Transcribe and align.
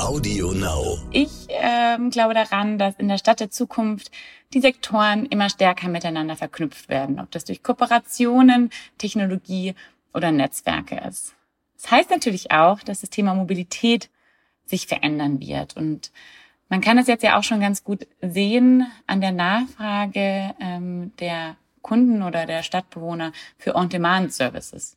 Audio 0.00 0.52
Now. 0.52 0.98
Ich 1.12 1.46
ähm, 1.48 2.10
glaube 2.10 2.34
daran, 2.34 2.78
dass 2.78 2.96
in 2.96 3.08
der 3.08 3.18
Stadt 3.18 3.40
der 3.40 3.50
Zukunft 3.50 4.10
die 4.52 4.60
Sektoren 4.60 5.26
immer 5.26 5.48
stärker 5.48 5.88
miteinander 5.88 6.36
verknüpft 6.36 6.88
werden, 6.88 7.20
ob 7.20 7.30
das 7.30 7.44
durch 7.44 7.62
Kooperationen, 7.62 8.70
Technologie 8.98 9.74
oder 10.12 10.32
Netzwerke 10.32 11.00
ist. 11.08 11.34
Das 11.80 11.90
heißt 11.90 12.10
natürlich 12.10 12.50
auch, 12.50 12.80
dass 12.80 13.00
das 13.00 13.10
Thema 13.10 13.34
Mobilität 13.34 14.10
sich 14.66 14.86
verändern 14.86 15.40
wird. 15.40 15.76
Und 15.76 16.12
man 16.68 16.80
kann 16.80 16.98
es 16.98 17.06
jetzt 17.06 17.22
ja 17.22 17.38
auch 17.38 17.44
schon 17.44 17.60
ganz 17.60 17.84
gut 17.84 18.06
sehen 18.20 18.86
an 19.06 19.20
der 19.20 19.32
Nachfrage 19.32 20.54
ähm, 20.60 21.12
der 21.18 21.56
Kunden 21.82 22.22
oder 22.22 22.46
der 22.46 22.62
Stadtbewohner 22.62 23.32
für 23.58 23.74
On-Demand-Services. 23.74 24.96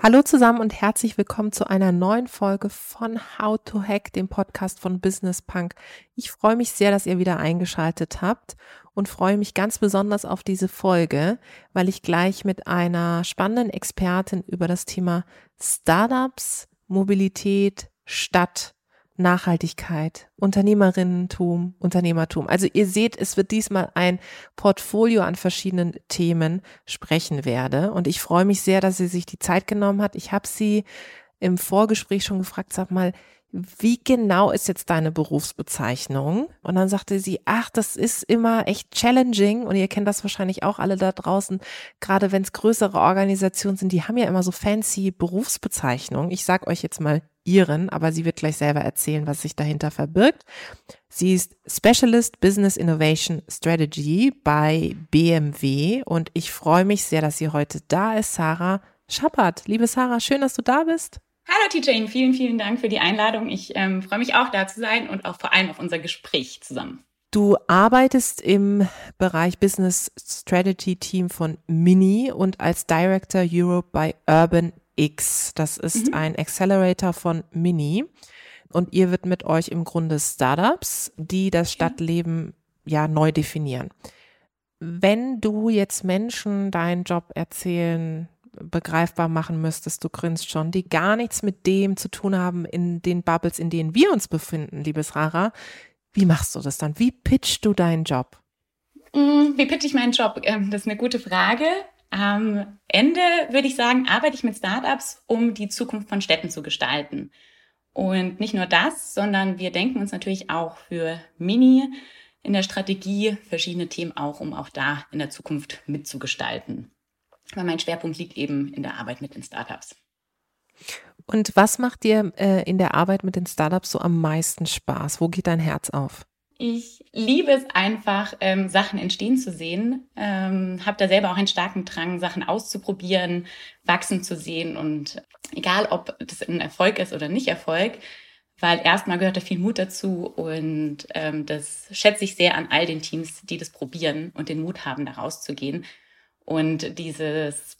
Hallo 0.00 0.22
zusammen 0.22 0.60
und 0.60 0.72
herzlich 0.80 1.18
willkommen 1.18 1.50
zu 1.50 1.68
einer 1.68 1.90
neuen 1.90 2.28
Folge 2.28 2.70
von 2.70 3.18
How 3.36 3.58
to 3.64 3.82
Hack, 3.82 4.12
dem 4.12 4.28
Podcast 4.28 4.78
von 4.78 5.00
Business 5.00 5.42
Punk. 5.42 5.74
Ich 6.14 6.30
freue 6.30 6.54
mich 6.54 6.70
sehr, 6.70 6.92
dass 6.92 7.04
ihr 7.04 7.18
wieder 7.18 7.38
eingeschaltet 7.38 8.22
habt 8.22 8.56
und 8.94 9.08
freue 9.08 9.36
mich 9.36 9.54
ganz 9.54 9.78
besonders 9.78 10.24
auf 10.24 10.44
diese 10.44 10.68
Folge, 10.68 11.40
weil 11.72 11.88
ich 11.88 12.02
gleich 12.02 12.44
mit 12.44 12.68
einer 12.68 13.24
spannenden 13.24 13.70
Expertin 13.70 14.44
über 14.46 14.68
das 14.68 14.84
Thema 14.84 15.24
Startups, 15.60 16.68
Mobilität, 16.86 17.90
Stadt 18.04 18.76
Nachhaltigkeit, 19.18 20.28
Unternehmerinnentum, 20.36 21.74
Unternehmertum. 21.78 22.48
Also 22.48 22.66
ihr 22.72 22.86
seht, 22.86 23.16
es 23.16 23.36
wird 23.36 23.50
diesmal 23.50 23.90
ein 23.94 24.20
Portfolio 24.56 25.22
an 25.22 25.34
verschiedenen 25.34 25.94
Themen 26.08 26.62
sprechen 26.86 27.44
werde. 27.44 27.92
Und 27.92 28.06
ich 28.06 28.20
freue 28.20 28.44
mich 28.44 28.62
sehr, 28.62 28.80
dass 28.80 28.96
sie 28.96 29.08
sich 29.08 29.26
die 29.26 29.38
Zeit 29.38 29.66
genommen 29.66 30.00
hat. 30.02 30.14
Ich 30.14 30.32
habe 30.32 30.46
sie 30.46 30.84
im 31.40 31.58
Vorgespräch 31.58 32.24
schon 32.24 32.38
gefragt, 32.38 32.72
sag 32.72 32.90
mal, 32.90 33.12
wie 33.50 33.98
genau 34.02 34.50
ist 34.50 34.68
jetzt 34.68 34.90
deine 34.90 35.10
Berufsbezeichnung? 35.10 36.48
Und 36.62 36.74
dann 36.74 36.88
sagte 36.88 37.18
sie, 37.18 37.40
ach, 37.46 37.70
das 37.70 37.96
ist 37.96 38.22
immer 38.22 38.68
echt 38.68 38.90
challenging. 38.92 39.62
Und 39.62 39.74
ihr 39.76 39.88
kennt 39.88 40.06
das 40.06 40.22
wahrscheinlich 40.22 40.62
auch 40.62 40.78
alle 40.78 40.96
da 40.96 41.12
draußen, 41.12 41.60
gerade 42.00 42.30
wenn 42.30 42.42
es 42.42 42.52
größere 42.52 42.98
Organisationen 42.98 43.78
sind, 43.78 43.92
die 43.92 44.02
haben 44.02 44.18
ja 44.18 44.26
immer 44.26 44.42
so 44.42 44.50
fancy 44.50 45.10
Berufsbezeichnungen. 45.10 46.30
Ich 46.30 46.44
sag 46.44 46.66
euch 46.66 46.82
jetzt 46.82 47.00
mal 47.00 47.22
ihren, 47.48 47.88
aber 47.88 48.12
sie 48.12 48.24
wird 48.24 48.36
gleich 48.36 48.58
selber 48.58 48.80
erzählen, 48.80 49.26
was 49.26 49.42
sich 49.42 49.56
dahinter 49.56 49.90
verbirgt. 49.90 50.44
Sie 51.08 51.34
ist 51.34 51.56
Specialist 51.66 52.40
Business 52.40 52.76
Innovation 52.76 53.42
Strategy 53.48 54.32
bei 54.44 54.94
BMW 55.10 56.02
und 56.04 56.30
ich 56.34 56.52
freue 56.52 56.84
mich 56.84 57.04
sehr, 57.04 57.22
dass 57.22 57.38
sie 57.38 57.48
heute 57.48 57.80
da 57.88 58.14
ist, 58.14 58.34
Sarah 58.34 58.82
Schappert. 59.08 59.62
Liebe 59.66 59.86
Sarah, 59.86 60.20
schön, 60.20 60.42
dass 60.42 60.54
du 60.54 60.62
da 60.62 60.84
bist. 60.84 61.20
Hallo 61.48 61.70
TJ, 61.70 62.06
vielen, 62.08 62.34
vielen 62.34 62.58
Dank 62.58 62.78
für 62.78 62.90
die 62.90 62.98
Einladung. 62.98 63.48
Ich 63.48 63.72
ähm, 63.74 64.02
freue 64.02 64.18
mich 64.18 64.34
auch 64.34 64.50
da 64.50 64.66
zu 64.66 64.80
sein 64.80 65.08
und 65.08 65.24
auch 65.24 65.40
vor 65.40 65.54
allem 65.54 65.70
auf 65.70 65.78
unser 65.78 65.98
Gespräch 65.98 66.60
zusammen. 66.60 67.04
Du 67.30 67.56
arbeitest 67.66 68.42
im 68.42 68.86
Bereich 69.16 69.58
Business 69.58 70.12
Strategy 70.18 70.96
Team 70.96 71.30
von 71.30 71.56
Mini 71.66 72.30
und 72.30 72.60
als 72.60 72.86
Director 72.86 73.44
Europe 73.50 73.88
bei 73.92 74.14
Urban 74.26 74.72
X. 74.98 75.52
Das 75.54 75.78
ist 75.78 76.08
mhm. 76.08 76.14
ein 76.14 76.36
Accelerator 76.36 77.12
von 77.12 77.44
Mini. 77.50 78.04
Und 78.72 78.92
ihr 78.92 79.10
wird 79.10 79.24
mit 79.24 79.44
euch 79.44 79.68
im 79.68 79.84
Grunde 79.84 80.18
Startups, 80.20 81.12
die 81.16 81.50
das 81.50 81.72
Stadtleben 81.72 82.54
ja 82.84 83.08
neu 83.08 83.32
definieren. 83.32 83.88
Wenn 84.80 85.40
du 85.40 85.70
jetzt 85.70 86.04
Menschen 86.04 86.70
deinen 86.70 87.04
Job 87.04 87.32
erzählen, 87.34 88.28
begreifbar 88.52 89.28
machen 89.28 89.60
müsstest, 89.60 90.04
du 90.04 90.08
grinst 90.08 90.50
schon, 90.50 90.70
die 90.70 90.88
gar 90.88 91.16
nichts 91.16 91.42
mit 91.42 91.66
dem 91.66 91.96
zu 91.96 92.10
tun 92.10 92.36
haben 92.36 92.64
in 92.64 93.00
den 93.02 93.22
Bubbles, 93.22 93.58
in 93.58 93.70
denen 93.70 93.94
wir 93.94 94.12
uns 94.12 94.28
befinden, 94.28 94.82
liebes 94.82 95.16
Rara, 95.16 95.52
wie 96.12 96.26
machst 96.26 96.54
du 96.54 96.60
das 96.60 96.78
dann? 96.78 96.98
Wie 96.98 97.12
pitchst 97.12 97.64
du 97.64 97.72
deinen 97.72 98.04
Job? 98.04 98.40
Mm, 99.14 99.56
wie 99.56 99.66
pitch 99.66 99.84
ich 99.84 99.94
meinen 99.94 100.12
Job? 100.12 100.40
Ähm, 100.42 100.70
das 100.70 100.82
ist 100.82 100.88
eine 100.88 100.96
gute 100.96 101.18
Frage. 101.18 101.64
Am 102.10 102.78
Ende 102.88 103.20
würde 103.50 103.68
ich 103.68 103.76
sagen, 103.76 104.06
arbeite 104.08 104.34
ich 104.34 104.44
mit 104.44 104.56
Startups, 104.56 105.22
um 105.26 105.54
die 105.54 105.68
Zukunft 105.68 106.08
von 106.08 106.22
Städten 106.22 106.50
zu 106.50 106.62
gestalten. 106.62 107.30
Und 107.92 108.40
nicht 108.40 108.54
nur 108.54 108.66
das, 108.66 109.14
sondern 109.14 109.58
wir 109.58 109.72
denken 109.72 110.00
uns 110.00 110.12
natürlich 110.12 110.50
auch 110.50 110.76
für 110.76 111.20
Mini 111.36 111.88
in 112.42 112.52
der 112.52 112.62
Strategie 112.62 113.36
verschiedene 113.48 113.88
Themen 113.88 114.16
auch, 114.16 114.40
um 114.40 114.54
auch 114.54 114.68
da 114.68 115.04
in 115.10 115.18
der 115.18 115.30
Zukunft 115.30 115.82
mitzugestalten. 115.86 116.90
Aber 117.52 117.64
mein 117.64 117.78
Schwerpunkt 117.78 118.18
liegt 118.18 118.36
eben 118.36 118.72
in 118.72 118.82
der 118.82 118.94
Arbeit 118.94 119.20
mit 119.20 119.34
den 119.34 119.42
Startups. 119.42 119.96
Und 121.26 121.56
was 121.56 121.78
macht 121.78 122.04
dir 122.04 122.32
äh, 122.36 122.62
in 122.62 122.78
der 122.78 122.94
Arbeit 122.94 123.24
mit 123.24 123.36
den 123.36 123.46
Startups 123.46 123.90
so 123.90 123.98
am 123.98 124.20
meisten 124.20 124.66
Spaß? 124.66 125.20
Wo 125.20 125.28
geht 125.28 125.46
dein 125.46 125.60
Herz 125.60 125.90
auf? 125.90 126.24
Ich 126.60 127.04
liebe 127.12 127.52
es 127.52 127.64
einfach, 127.72 128.34
ähm, 128.40 128.68
Sachen 128.68 128.98
entstehen 128.98 129.36
zu 129.36 129.52
sehen. 129.52 130.08
Ähm, 130.16 130.84
habe 130.84 130.96
da 130.98 131.06
selber 131.06 131.30
auch 131.30 131.36
einen 131.36 131.46
starken 131.46 131.84
Drang, 131.84 132.18
Sachen 132.18 132.42
auszuprobieren, 132.42 133.46
wachsen 133.84 134.24
zu 134.24 134.36
sehen 134.36 134.76
und 134.76 135.22
egal, 135.54 135.86
ob 135.86 136.18
das 136.18 136.42
ein 136.42 136.60
Erfolg 136.60 136.98
ist 136.98 137.12
oder 137.12 137.28
nicht 137.28 137.46
Erfolg, 137.46 137.98
weil 138.58 138.80
erstmal 138.84 139.18
gehört 139.18 139.36
da 139.36 139.40
viel 139.40 139.60
Mut 139.60 139.78
dazu 139.78 140.26
und 140.26 141.06
ähm, 141.14 141.46
das 141.46 141.86
schätze 141.92 142.24
ich 142.24 142.34
sehr 142.34 142.56
an 142.56 142.66
all 142.70 142.86
den 142.86 143.02
Teams, 143.02 143.42
die 143.42 143.56
das 143.56 143.70
probieren 143.70 144.32
und 144.34 144.48
den 144.48 144.60
Mut 144.60 144.84
haben, 144.84 145.06
da 145.06 145.12
rauszugehen. 145.12 145.84
Und 146.44 146.98
dieses 146.98 147.76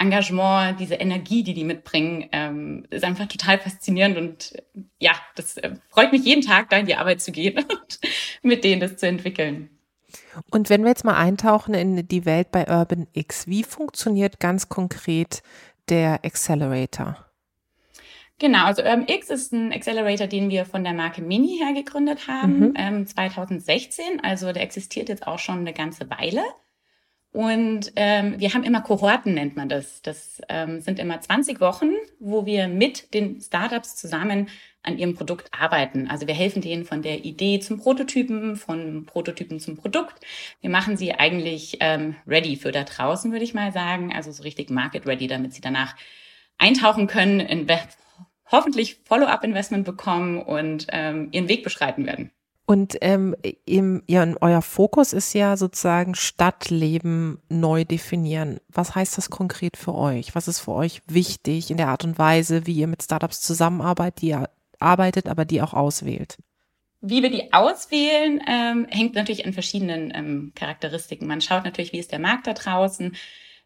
Engagement, 0.00 0.80
diese 0.80 0.94
Energie, 0.94 1.42
die 1.42 1.54
die 1.54 1.64
mitbringen, 1.64 2.28
ähm, 2.32 2.86
ist 2.90 3.04
einfach 3.04 3.26
total 3.26 3.58
faszinierend 3.58 4.16
und 4.16 4.52
äh, 4.56 4.62
ja, 4.98 5.12
das 5.36 5.56
äh, 5.58 5.74
freut 5.88 6.12
mich 6.12 6.24
jeden 6.24 6.42
Tag, 6.42 6.70
da 6.70 6.78
in 6.78 6.86
die 6.86 6.96
Arbeit 6.96 7.20
zu 7.20 7.32
gehen 7.32 7.58
und 7.58 7.98
mit 8.42 8.64
denen 8.64 8.80
das 8.80 8.96
zu 8.96 9.06
entwickeln. 9.06 9.70
Und 10.50 10.70
wenn 10.70 10.82
wir 10.82 10.88
jetzt 10.88 11.04
mal 11.04 11.16
eintauchen 11.16 11.74
in 11.74 12.08
die 12.08 12.24
Welt 12.24 12.50
bei 12.50 12.66
Urban 12.66 13.06
X, 13.12 13.46
wie 13.46 13.62
funktioniert 13.62 14.40
ganz 14.40 14.68
konkret 14.68 15.42
der 15.88 16.24
Accelerator? 16.24 17.16
Genau, 18.38 18.64
also 18.64 18.82
Urban 18.82 19.06
X 19.06 19.28
ist 19.28 19.52
ein 19.52 19.70
Accelerator, 19.70 20.26
den 20.26 20.48
wir 20.48 20.64
von 20.64 20.82
der 20.82 20.94
Marke 20.94 21.20
Mini 21.20 21.58
her 21.58 21.74
gegründet 21.74 22.26
haben, 22.26 22.60
mhm. 22.60 22.74
ähm, 22.74 23.06
2016. 23.06 24.20
Also 24.22 24.52
der 24.52 24.62
existiert 24.62 25.10
jetzt 25.10 25.26
auch 25.26 25.38
schon 25.38 25.58
eine 25.58 25.74
ganze 25.74 26.08
Weile. 26.08 26.42
Und 27.32 27.92
ähm, 27.94 28.40
wir 28.40 28.54
haben 28.54 28.64
immer 28.64 28.80
Kohorten, 28.80 29.34
nennt 29.34 29.56
man 29.56 29.68
das. 29.68 30.02
Das 30.02 30.40
ähm, 30.48 30.80
sind 30.80 30.98
immer 30.98 31.20
20 31.20 31.60
Wochen, 31.60 31.90
wo 32.18 32.44
wir 32.44 32.66
mit 32.66 33.14
den 33.14 33.40
Startups 33.40 33.94
zusammen 33.94 34.48
an 34.82 34.98
ihrem 34.98 35.14
Produkt 35.14 35.48
arbeiten. 35.56 36.08
Also 36.08 36.26
wir 36.26 36.34
helfen 36.34 36.60
denen 36.60 36.84
von 36.84 37.02
der 37.02 37.24
Idee 37.24 37.60
zum 37.60 37.78
Prototypen, 37.78 38.56
von 38.56 39.06
Prototypen 39.06 39.60
zum 39.60 39.76
Produkt. 39.76 40.24
Wir 40.60 40.70
machen 40.70 40.96
sie 40.96 41.12
eigentlich 41.12 41.76
ähm, 41.80 42.16
ready 42.26 42.56
für 42.56 42.72
da 42.72 42.82
draußen, 42.82 43.30
würde 43.30 43.44
ich 43.44 43.54
mal 43.54 43.72
sagen. 43.72 44.12
Also 44.12 44.32
so 44.32 44.42
richtig 44.42 44.70
market 44.70 45.06
ready, 45.06 45.28
damit 45.28 45.54
sie 45.54 45.60
danach 45.60 45.94
eintauchen 46.58 47.06
können, 47.06 47.38
in 47.38 47.66
hoffentlich 48.50 49.00
Follow-up-Investment 49.04 49.84
bekommen 49.84 50.42
und 50.42 50.88
ähm, 50.90 51.28
ihren 51.30 51.48
Weg 51.48 51.62
beschreiten 51.62 52.06
werden. 52.06 52.32
Und 52.70 52.98
ähm, 53.00 53.34
im, 53.66 54.04
ja, 54.06 54.24
euer 54.40 54.62
Fokus 54.62 55.12
ist 55.12 55.34
ja 55.34 55.56
sozusagen 55.56 56.14
Stadtleben 56.14 57.40
neu 57.48 57.84
definieren. 57.84 58.60
Was 58.68 58.94
heißt 58.94 59.18
das 59.18 59.28
konkret 59.28 59.76
für 59.76 59.92
euch? 59.92 60.36
Was 60.36 60.46
ist 60.46 60.60
für 60.60 60.74
euch 60.74 61.02
wichtig 61.08 61.72
in 61.72 61.78
der 61.78 61.88
Art 61.88 62.04
und 62.04 62.16
Weise, 62.16 62.68
wie 62.68 62.74
ihr 62.74 62.86
mit 62.86 63.02
Startups 63.02 63.40
zusammenarbeitet, 63.40 64.22
die 64.22 64.28
ihr 64.28 64.48
arbeitet, 64.78 65.26
aber 65.26 65.44
die 65.44 65.62
auch 65.62 65.74
auswählt? 65.74 66.38
Wie 67.00 67.24
wir 67.24 67.30
die 67.32 67.52
auswählen, 67.52 68.40
ähm, 68.46 68.86
hängt 68.88 69.16
natürlich 69.16 69.44
an 69.44 69.52
verschiedenen 69.52 70.12
ähm, 70.14 70.52
Charakteristiken. 70.54 71.26
Man 71.26 71.40
schaut 71.40 71.64
natürlich, 71.64 71.92
wie 71.92 71.98
ist 71.98 72.12
der 72.12 72.20
Markt 72.20 72.46
da 72.46 72.52
draußen. 72.52 73.16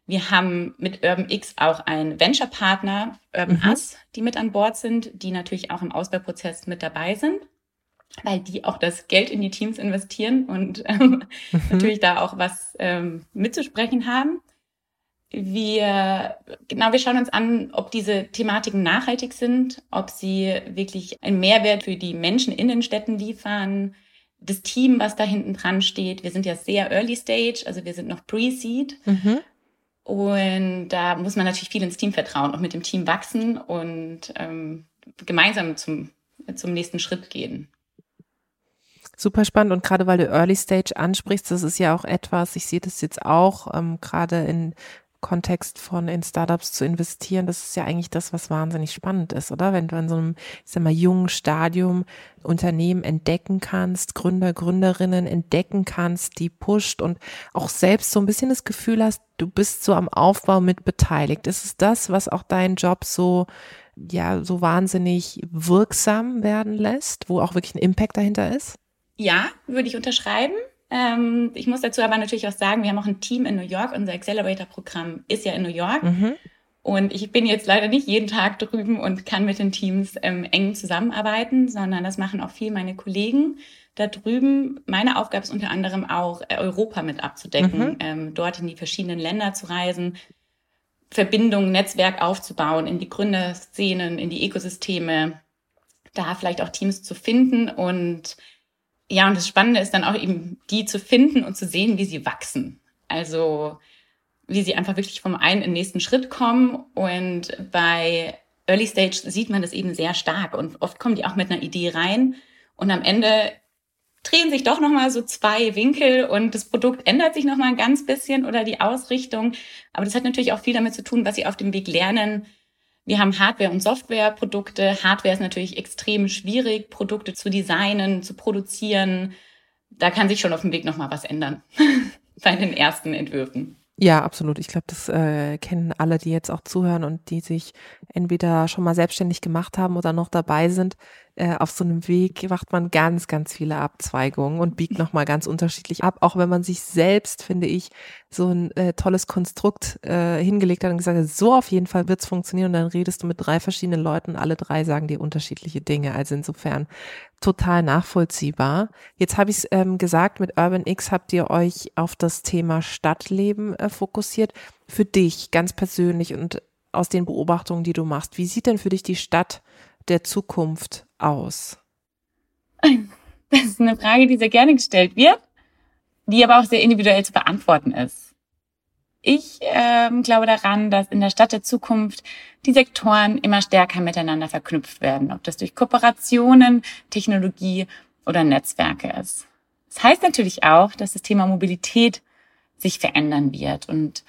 Wir 0.07 0.31
haben 0.31 0.73
mit 0.79 1.03
Urban 1.03 1.29
X 1.29 1.53
auch 1.57 1.81
einen 1.81 2.19
Venture-Partner, 2.19 3.19
Urban 3.37 3.61
mhm. 3.61 3.69
Us, 3.69 3.97
die 4.15 4.23
mit 4.23 4.35
an 4.35 4.51
Bord 4.51 4.77
sind, 4.77 5.11
die 5.13 5.29
natürlich 5.29 5.69
auch 5.69 5.83
im 5.83 5.91
Ausbauprozess 5.91 6.65
mit 6.65 6.81
dabei 6.81 7.13
sind 7.13 7.39
weil 8.23 8.39
die 8.39 8.63
auch 8.63 8.77
das 8.77 9.07
Geld 9.07 9.29
in 9.29 9.41
die 9.41 9.51
Teams 9.51 9.77
investieren 9.77 10.45
und 10.45 10.83
ähm, 10.87 11.23
mhm. 11.51 11.61
natürlich 11.71 11.99
da 11.99 12.21
auch 12.21 12.37
was 12.37 12.75
ähm, 12.79 13.25
mitzusprechen 13.33 14.05
haben. 14.07 14.41
Wir, 15.31 16.37
genau, 16.69 16.91
wir 16.91 16.99
schauen 16.99 17.17
uns 17.17 17.29
an, 17.29 17.71
ob 17.73 17.91
diese 17.91 18.27
Thematiken 18.27 18.83
nachhaltig 18.83 19.33
sind, 19.33 19.81
ob 19.91 20.09
sie 20.09 20.53
wirklich 20.67 21.21
einen 21.21 21.39
Mehrwert 21.39 21.83
für 21.83 21.97
die 21.97 22.13
Menschen 22.13 22.53
in 22.53 22.69
den 22.69 22.81
Städten 22.81 23.17
liefern, 23.17 23.95
das 24.39 24.61
Team, 24.61 24.99
was 24.99 25.15
da 25.15 25.23
hinten 25.23 25.53
dran 25.53 25.81
steht. 25.81 26.23
Wir 26.23 26.31
sind 26.31 26.45
ja 26.45 26.55
sehr 26.55 26.91
early 26.91 27.15
stage, 27.15 27.63
also 27.65 27.83
wir 27.83 27.93
sind 27.93 28.07
noch 28.07 28.25
pre-seed. 28.25 28.97
Mhm. 29.05 29.39
Und 30.03 30.89
da 30.89 31.15
muss 31.15 31.35
man 31.35 31.45
natürlich 31.45 31.69
viel 31.69 31.83
ins 31.83 31.97
Team 31.97 32.13
vertrauen, 32.13 32.53
auch 32.53 32.59
mit 32.59 32.73
dem 32.73 32.83
Team 32.83 33.07
wachsen 33.07 33.57
und 33.57 34.33
ähm, 34.35 34.85
gemeinsam 35.25 35.75
zum, 35.77 36.11
zum 36.55 36.73
nächsten 36.73 36.99
Schritt 36.99 37.31
gehen. 37.31 37.69
Super 39.17 39.45
spannend 39.45 39.73
und 39.73 39.83
gerade 39.83 40.07
weil 40.07 40.17
du 40.17 40.27
Early 40.27 40.55
Stage 40.55 40.95
ansprichst, 40.95 41.51
das 41.51 41.63
ist 41.63 41.79
ja 41.79 41.95
auch 41.95 42.05
etwas, 42.05 42.55
ich 42.55 42.65
sehe 42.65 42.79
das 42.79 43.01
jetzt 43.01 43.25
auch 43.25 43.73
ähm, 43.73 43.99
gerade 44.01 44.43
in 44.45 44.75
Kontext 45.25 45.79
von 45.79 46.07
in 46.07 46.21
Startups 46.21 46.71
zu 46.71 46.85
investieren, 46.85 47.47
das 47.47 47.63
ist 47.63 47.75
ja 47.75 47.83
eigentlich 47.83 48.11
das, 48.11 48.31
was 48.31 48.51
wahnsinnig 48.51 48.91
spannend 48.91 49.33
ist, 49.33 49.51
oder? 49.51 49.73
Wenn 49.73 49.87
du 49.87 49.95
in 49.95 50.07
so 50.07 50.17
einem, 50.17 50.35
ich 50.63 50.71
sag 50.71 50.83
mal, 50.83 50.93
jungen 50.93 51.29
Stadium 51.29 52.05
Unternehmen 52.43 53.03
entdecken 53.03 53.59
kannst, 53.59 54.13
Gründer, 54.13 54.53
Gründerinnen 54.53 55.25
entdecken 55.25 55.83
kannst, 55.83 56.37
die 56.37 56.49
pusht 56.49 57.01
und 57.01 57.17
auch 57.53 57.69
selbst 57.69 58.11
so 58.11 58.19
ein 58.19 58.27
bisschen 58.27 58.49
das 58.49 58.65
Gefühl 58.65 59.03
hast, 59.03 59.19
du 59.37 59.47
bist 59.47 59.83
so 59.83 59.95
am 59.95 60.09
Aufbau 60.09 60.61
mit 60.61 60.85
beteiligt. 60.85 61.47
Ist 61.47 61.65
es 61.65 61.75
das, 61.75 62.11
was 62.11 62.29
auch 62.29 62.43
deinen 62.43 62.75
Job 62.75 63.03
so 63.03 63.47
ja 63.95 64.43
so 64.43 64.61
wahnsinnig 64.61 65.41
wirksam 65.49 66.43
werden 66.43 66.73
lässt, 66.73 67.29
wo 67.29 67.41
auch 67.41 67.55
wirklich 67.55 67.73
ein 67.73 67.79
Impact 67.79 68.17
dahinter 68.17 68.55
ist? 68.55 68.77
Ja, 69.17 69.49
würde 69.67 69.87
ich 69.87 69.95
unterschreiben. 69.95 70.53
Ähm, 70.89 71.51
ich 71.55 71.67
muss 71.67 71.81
dazu 71.81 72.01
aber 72.01 72.17
natürlich 72.17 72.47
auch 72.47 72.53
sagen, 72.53 72.83
wir 72.83 72.89
haben 72.89 72.99
auch 72.99 73.07
ein 73.07 73.21
Team 73.21 73.45
in 73.45 73.55
New 73.55 73.63
York. 73.63 73.93
Unser 73.95 74.13
Accelerator-Programm 74.13 75.23
ist 75.27 75.45
ja 75.45 75.53
in 75.53 75.63
New 75.63 75.69
York. 75.69 76.03
Mhm. 76.03 76.35
Und 76.83 77.13
ich 77.13 77.31
bin 77.31 77.47
jetzt 77.47 77.65
leider 77.65 77.87
nicht 77.87 78.07
jeden 78.07 78.27
Tag 78.27 78.59
drüben 78.59 78.99
und 78.99 79.25
kann 79.25 79.45
mit 79.45 79.57
den 79.57 79.71
Teams 79.71 80.15
ähm, 80.21 80.43
eng 80.51 80.75
zusammenarbeiten, 80.75 81.67
sondern 81.67 82.03
das 82.03 82.19
machen 82.19 82.41
auch 82.41 82.51
viel 82.51 82.71
meine 82.71 82.95
Kollegen 82.95 83.57
da 83.95 84.05
drüben. 84.05 84.81
Meine 84.85 85.17
Aufgabe 85.17 85.43
ist 85.43 85.51
unter 85.51 85.71
anderem 85.71 86.07
auch, 86.07 86.43
äh, 86.47 86.57
Europa 86.57 87.01
mit 87.01 87.23
abzudecken, 87.23 87.79
mhm. 87.79 87.97
ähm, 87.99 88.33
dort 88.35 88.59
in 88.59 88.67
die 88.67 88.75
verschiedenen 88.75 89.17
Länder 89.17 89.53
zu 89.53 89.67
reisen, 89.67 90.17
Verbindungen, 91.09 91.71
Netzwerk 91.71 92.21
aufzubauen, 92.21 92.85
in 92.85 92.99
die 92.99 93.09
Gründerszenen, 93.09 94.19
in 94.19 94.29
die 94.29 94.45
Ökosysteme, 94.47 95.41
da 96.13 96.35
vielleicht 96.35 96.61
auch 96.61 96.69
Teams 96.69 97.01
zu 97.01 97.15
finden 97.15 97.67
und 97.67 98.37
ja, 99.09 99.27
und 99.27 99.35
das 99.37 99.47
Spannende 99.47 99.79
ist 99.79 99.93
dann 99.93 100.03
auch 100.03 100.15
eben, 100.15 100.59
die 100.69 100.85
zu 100.85 100.99
finden 100.99 101.43
und 101.43 101.55
zu 101.55 101.67
sehen, 101.67 101.97
wie 101.97 102.05
sie 102.05 102.25
wachsen. 102.25 102.79
Also, 103.07 103.79
wie 104.47 104.63
sie 104.63 104.75
einfach 104.75 104.97
wirklich 104.97 105.21
vom 105.21 105.35
einen 105.35 105.61
in 105.61 105.69
den 105.69 105.73
nächsten 105.73 105.99
Schritt 105.99 106.29
kommen. 106.29 106.85
Und 106.95 107.55
bei 107.71 108.37
Early 108.67 108.87
Stage 108.87 109.21
sieht 109.29 109.49
man 109.49 109.61
das 109.61 109.73
eben 109.73 109.93
sehr 109.93 110.13
stark. 110.13 110.57
Und 110.57 110.81
oft 110.81 110.99
kommen 110.99 111.15
die 111.15 111.25
auch 111.25 111.35
mit 111.35 111.51
einer 111.51 111.61
Idee 111.61 111.89
rein. 111.89 112.35
Und 112.75 112.89
am 112.89 113.03
Ende 113.03 113.51
drehen 114.23 114.49
sich 114.49 114.63
doch 114.63 114.79
nochmal 114.79 115.11
so 115.11 115.21
zwei 115.21 115.75
Winkel 115.75 116.25
und 116.25 116.55
das 116.55 116.65
Produkt 116.65 117.07
ändert 117.07 117.35
sich 117.35 117.45
nochmal 117.45 117.69
ein 117.69 117.77
ganz 117.77 118.05
bisschen 118.05 118.45
oder 118.45 118.63
die 118.63 118.81
Ausrichtung. 118.81 119.53
Aber 119.93 120.03
das 120.03 120.15
hat 120.15 120.23
natürlich 120.23 120.51
auch 120.51 120.59
viel 120.59 120.73
damit 120.73 120.95
zu 120.95 121.03
tun, 121.03 121.25
was 121.25 121.35
sie 121.35 121.45
auf 121.45 121.55
dem 121.55 121.73
Weg 121.73 121.87
lernen, 121.87 122.47
wir 123.05 123.19
haben 123.19 123.37
Hardware- 123.37 123.71
und 123.71 123.81
Softwareprodukte. 123.81 125.03
Hardware 125.03 125.33
ist 125.33 125.41
natürlich 125.41 125.77
extrem 125.77 126.27
schwierig, 126.27 126.89
Produkte 126.89 127.33
zu 127.33 127.49
designen, 127.49 128.23
zu 128.23 128.33
produzieren. 128.33 129.33
Da 129.91 130.09
kann 130.09 130.27
sich 130.27 130.39
schon 130.39 130.53
auf 130.53 130.61
dem 130.61 130.71
Weg 130.71 130.85
nochmal 130.85 131.11
was 131.11 131.23
ändern 131.23 131.61
bei 132.43 132.55
den 132.55 132.73
ersten 132.73 133.13
Entwürfen. 133.13 133.77
Ja, 133.97 134.23
absolut. 134.23 134.59
Ich 134.59 134.67
glaube, 134.67 134.85
das 134.87 135.07
äh, 135.07 135.57
kennen 135.57 135.93
alle, 135.97 136.17
die 136.17 136.31
jetzt 136.31 136.49
auch 136.49 136.61
zuhören 136.61 137.05
und 137.05 137.29
die 137.29 137.39
sich 137.39 137.71
entweder 138.13 138.67
schon 138.67 138.83
mal 138.83 138.95
selbstständig 138.95 139.39
gemacht 139.39 139.77
haben 139.77 139.95
oder 139.95 140.11
noch 140.11 140.27
dabei 140.27 140.67
sind 140.67 140.95
äh, 141.35 141.55
auf 141.57 141.71
so 141.71 141.83
einem 141.83 142.07
Weg 142.07 142.49
macht 142.49 142.71
man 142.71 142.91
ganz, 142.91 143.27
ganz 143.27 143.53
viele 143.53 143.77
Abzweigungen 143.77 144.59
und 144.59 144.77
biegt 144.77 144.97
nochmal 144.97 145.25
ganz 145.25 145.47
unterschiedlich 145.47 146.03
ab, 146.03 146.17
auch 146.21 146.37
wenn 146.37 146.47
man 146.47 146.63
sich 146.63 146.81
selbst, 146.81 147.43
finde 147.43 147.67
ich, 147.67 147.89
so 148.29 148.47
ein 148.49 148.71
äh, 148.77 148.93
tolles 148.93 149.27
Konstrukt 149.27 149.99
äh, 150.03 150.41
hingelegt 150.41 150.83
hat 150.83 150.91
und 150.91 150.97
gesagt 150.97 151.17
hat, 151.17 151.27
so 151.27 151.53
auf 151.53 151.69
jeden 151.71 151.87
Fall 151.87 152.07
wird's 152.07 152.25
funktionieren 152.25 152.67
und 152.67 152.73
dann 152.73 152.87
redest 152.87 153.21
du 153.21 153.27
mit 153.27 153.37
drei 153.39 153.59
verschiedenen 153.59 154.01
Leuten 154.01 154.35
alle 154.35 154.55
drei 154.55 154.83
sagen 154.83 155.07
dir 155.07 155.19
unterschiedliche 155.19 155.81
Dinge. 155.81 156.15
Also 156.15 156.35
insofern 156.35 156.87
total 157.41 157.83
nachvollziehbar. 157.83 158.89
Jetzt 159.17 159.37
habe 159.37 159.51
ich 159.51 159.57
es 159.57 159.67
ähm, 159.71 159.97
gesagt, 159.97 160.39
mit 160.39 160.57
Urban 160.57 160.83
X 160.85 161.11
habt 161.11 161.33
ihr 161.33 161.49
euch 161.49 161.91
auf 161.95 162.15
das 162.15 162.43
Thema 162.43 162.81
Stadtleben 162.81 163.75
äh, 163.75 163.89
fokussiert. 163.89 164.53
Für 164.87 165.05
dich 165.05 165.51
ganz 165.51 165.73
persönlich 165.73 166.33
und 166.33 166.61
aus 166.93 167.09
den 167.09 167.25
Beobachtungen, 167.25 167.83
die 167.83 167.93
du 167.93 168.05
machst, 168.05 168.37
wie 168.37 168.45
sieht 168.45 168.67
denn 168.67 168.77
für 168.77 168.89
dich 168.89 169.03
die 169.03 169.15
Stadt 169.15 169.61
der 170.07 170.23
Zukunft 170.23 171.04
aus? 171.17 171.77
Das 173.51 173.63
ist 173.63 173.79
eine 173.79 173.95
Frage, 173.95 174.25
die 174.25 174.37
sehr 174.37 174.49
gerne 174.49 174.73
gestellt 174.73 175.15
wird, 175.15 175.39
die 176.25 176.43
aber 176.43 176.59
auch 176.59 176.65
sehr 176.65 176.81
individuell 176.81 177.23
zu 177.23 177.31
beantworten 177.31 177.91
ist. 177.91 178.33
Ich 179.21 179.59
ähm, 179.61 180.23
glaube 180.23 180.45
daran, 180.45 180.91
dass 180.91 181.07
in 181.07 181.21
der 181.21 181.29
Stadt 181.29 181.51
der 181.51 181.63
Zukunft 181.63 182.23
die 182.65 182.73
Sektoren 182.73 183.37
immer 183.37 183.61
stärker 183.61 184.01
miteinander 184.01 184.47
verknüpft 184.49 185.01
werden, 185.01 185.31
ob 185.31 185.43
das 185.43 185.57
durch 185.57 185.73
Kooperationen, 185.73 186.83
Technologie 187.09 187.87
oder 188.25 188.43
Netzwerke 188.43 189.09
ist. 189.19 189.47
Das 189.93 190.03
heißt 190.03 190.23
natürlich 190.23 190.63
auch, 190.63 190.91
dass 190.93 191.13
das 191.13 191.21
Thema 191.21 191.47
Mobilität 191.47 192.21
sich 192.77 192.99
verändern 192.99 193.53
wird. 193.53 193.87
Und 193.89 194.23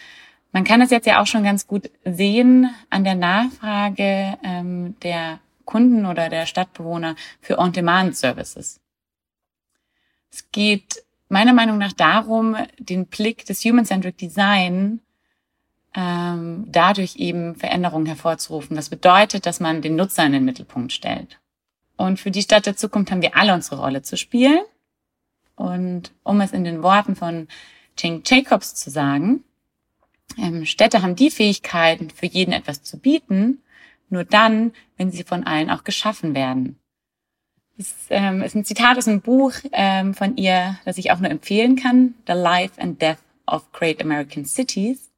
man 0.53 0.65
kann 0.65 0.81
das 0.81 0.91
jetzt 0.91 1.07
ja 1.07 1.21
auch 1.21 1.27
schon 1.27 1.45
ganz 1.45 1.67
gut 1.67 1.91
sehen 2.05 2.71
an 2.89 3.05
der 3.05 3.17
Nachfrage 3.17 4.39
ähm, 4.43 4.95
der 5.03 5.41
Kunden 5.67 6.07
oder 6.07 6.31
der 6.31 6.47
Stadtbewohner 6.47 7.17
für 7.41 7.59
On-Demand-Services. 7.59 8.81
Es 10.31 10.51
geht 10.51 11.05
meiner 11.29 11.53
Meinung 11.53 11.77
nach 11.77 11.93
darum, 11.93 12.57
den 12.79 13.07
Blick 13.07 13.45
des 13.45 13.65
Human-Centric 13.65 14.17
Design 14.17 15.01
ähm, 15.95 16.65
dadurch 16.69 17.17
eben 17.17 17.57
Veränderungen 17.57 18.07
hervorzurufen. 18.07 18.77
Das 18.77 18.91
bedeutet, 18.91 19.47
dass 19.47 19.61
man 19.61 19.83
den 19.83 19.97
Nutzer 19.97 20.25
in 20.25 20.33
den 20.33 20.45
Mittelpunkt 20.45 20.93
stellt. 20.93 21.39
Und 21.97 22.21
für 22.21 22.31
die 22.31 22.43
Stadt 22.43 22.67
der 22.67 22.77
Zukunft 22.77 23.11
haben 23.11 23.23
wir 23.23 23.37
alle 23.37 23.55
unsere 23.55 23.81
Rolle 23.81 24.03
zu 24.03 24.17
spielen. 24.17 24.61
Und 25.55 26.13
um 26.23 26.41
es 26.43 26.53
in 26.53 26.65
den 26.65 26.83
Worten 26.83 27.17
von 27.17 27.49
Jane 27.99 28.21
Jacobs 28.25 28.75
zu 28.75 28.91
sagen, 28.91 29.43
ähm, 30.37 30.67
Städte 30.67 31.03
haben 31.03 31.17
die 31.17 31.31
Fähigkeiten, 31.31 32.11
für 32.11 32.27
jeden 32.27 32.53
etwas 32.53 32.83
zu 32.83 32.99
bieten, 32.99 33.63
nur 34.09 34.25
dann, 34.25 34.73
wenn 34.97 35.11
sie 35.11 35.25
von 35.25 35.45
allen 35.45 35.71
auch 35.71 35.85
geschaffen 35.85 36.35
werden. 36.35 36.79
Das 37.77 37.95
ähm, 38.09 38.43
ist 38.43 38.55
ein 38.55 38.65
Zitat 38.65 38.97
aus 38.97 39.07
einem 39.07 39.21
Buch 39.21 39.53
ähm, 39.73 40.15
von 40.15 40.37
ihr, 40.37 40.79
das 40.85 40.97
ich 40.97 41.11
auch 41.11 41.19
nur 41.19 41.31
empfehlen 41.31 41.77
kann, 41.77 42.15
The 42.27 42.33
Life 42.33 42.81
and 42.81 43.01
Death 43.03 43.19
of 43.47 43.71
Great 43.73 44.01
American 44.01 44.45
Cities. 44.47 45.11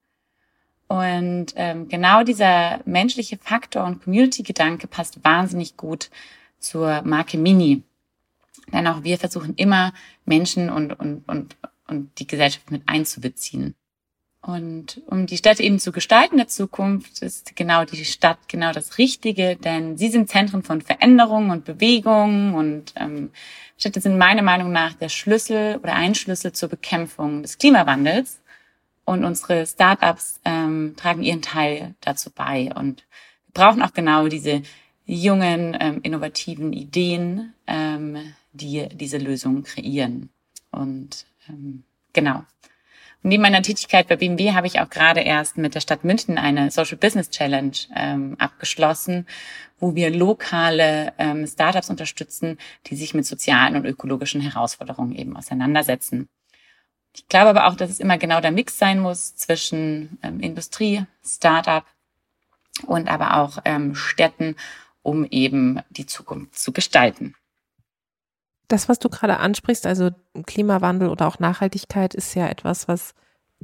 Und 0.89 1.53
ähm, 1.57 1.89
genau 1.89 2.25
dieser 2.25 2.81
menschliche 2.85 3.37
Faktor 3.37 3.85
und 3.85 4.03
Community-Gedanke 4.03 4.87
passt 4.87 5.23
wahnsinnig 5.23 5.77
gut 5.77 6.11
zur 6.59 7.03
Marke 7.03 7.39
Mini. 7.39 7.83
Denn 8.73 8.87
auch 8.87 9.05
wir 9.05 9.19
versuchen 9.19 9.55
immer 9.55 9.93
Menschen 10.25 10.71
und, 10.71 10.99
und, 10.99 11.29
und, 11.29 11.57
und 11.87 12.19
die 12.19 12.27
Gesellschaft 12.27 12.71
mit 12.71 12.83
einzubeziehen. 12.87 13.75
Und 14.49 15.03
um 15.05 15.27
die 15.27 15.37
Städte 15.37 15.63
eben 15.63 15.79
zu 15.79 15.93
gestalten 15.93 16.39
der 16.39 16.49
Zukunft, 16.49 17.21
ist 17.21 17.55
genau 17.55 17.85
die 17.85 18.03
Stadt 18.07 18.39
genau 18.49 18.73
das 18.73 18.97
Richtige, 18.97 19.57
denn 19.57 19.99
sie 19.99 20.09
sind 20.09 20.31
Zentren 20.31 20.63
von 20.63 20.81
Veränderung 20.81 21.51
und 21.51 21.67
Bewegung 21.67 22.55
und 22.55 22.95
ähm, 22.97 23.29
Städte 23.77 24.01
sind 24.01 24.17
meiner 24.17 24.41
Meinung 24.41 24.73
nach 24.73 24.95
der 24.95 25.11
Schlüssel 25.11 25.77
oder 25.83 25.93
ein 25.93 26.15
Schlüssel 26.15 26.53
zur 26.53 26.71
Bekämpfung 26.71 27.43
des 27.43 27.59
Klimawandels. 27.59 28.41
Und 29.05 29.23
unsere 29.23 29.67
Startups 29.67 30.41
ähm, 30.47 30.95
tragen 30.97 31.23
ihren 31.23 31.43
Teil 31.43 31.95
dazu 32.01 32.31
bei. 32.31 32.73
Und 32.75 33.05
wir 33.49 33.53
brauchen 33.53 33.83
auch 33.83 33.93
genau 33.93 34.29
diese 34.29 34.63
jungen, 35.05 35.77
ähm, 35.79 36.01
innovativen 36.03 36.73
Ideen, 36.73 37.53
ähm, 37.67 38.17
die 38.55 38.89
diese 38.95 39.19
Lösungen 39.19 39.63
kreieren. 39.63 40.31
Und 40.71 41.27
ähm, 41.51 41.83
genau, 42.15 42.45
neben 43.23 43.43
meiner 43.43 43.63
Tätigkeit 43.63 44.09
bei 44.09 44.17
BMW 44.17 44.53
habe 44.53 44.67
ich 44.67 44.81
auch 44.81 44.89
gerade 44.89 45.21
erst 45.21 45.59
mit 45.59 45.75
der 45.75 45.81
Stadt 45.81 46.05
München 46.05 46.39
eine 46.39 46.71
Social 46.71 46.97
Business 46.97 47.31
Challenge 47.31 47.77
ähm, 47.95 48.37
abgeschlossen, 48.39 49.27
wo 49.79 49.95
wir 49.95 50.11
lokale 50.11 51.13
ähm, 51.19 51.47
Startups 51.47 51.91
unterstützen, 51.91 52.59
die 52.87 52.97
sich 52.97 53.15
mit 53.15 53.27
sozialen 53.27 53.77
und 53.77 53.85
ökologischen 53.85 54.41
Herausforderungen 54.41 55.15
eben 55.15 55.37
auseinandersetzen. 55.37 56.29
Ich 57.15 57.27
glaube 57.27 57.51
aber 57.51 57.67
auch, 57.67 57.75
dass 57.75 57.91
es 57.91 58.01
immer 58.01 58.19
genau 58.19 58.41
der 58.41 58.53
Mix 58.53 58.79
sein 58.79 59.01
muss 59.01 59.35
zwischen 59.35 60.19
ähm, 60.23 60.41
Industrie, 60.41 61.05
Startup 61.25 61.85
und 62.87 63.09
aber 63.09 63.39
auch 63.39 63.59
ähm, 63.65 63.95
Städten, 63.95 64.57
um 65.03 65.25
eben 65.25 65.81
die 65.91 66.07
Zukunft 66.07 66.59
zu 66.59 66.73
gestalten. 66.73 67.35
Das, 68.69 68.89
was 68.89 68.99
du 68.99 69.09
gerade 69.09 69.39
ansprichst, 69.39 69.87
also 69.87 70.11
Klimawandel 70.47 71.09
oder 71.09 71.27
auch 71.27 71.39
Nachhaltigkeit, 71.39 72.15
ist 72.15 72.35
ja 72.35 72.49
etwas, 72.49 72.87
was 72.87 73.15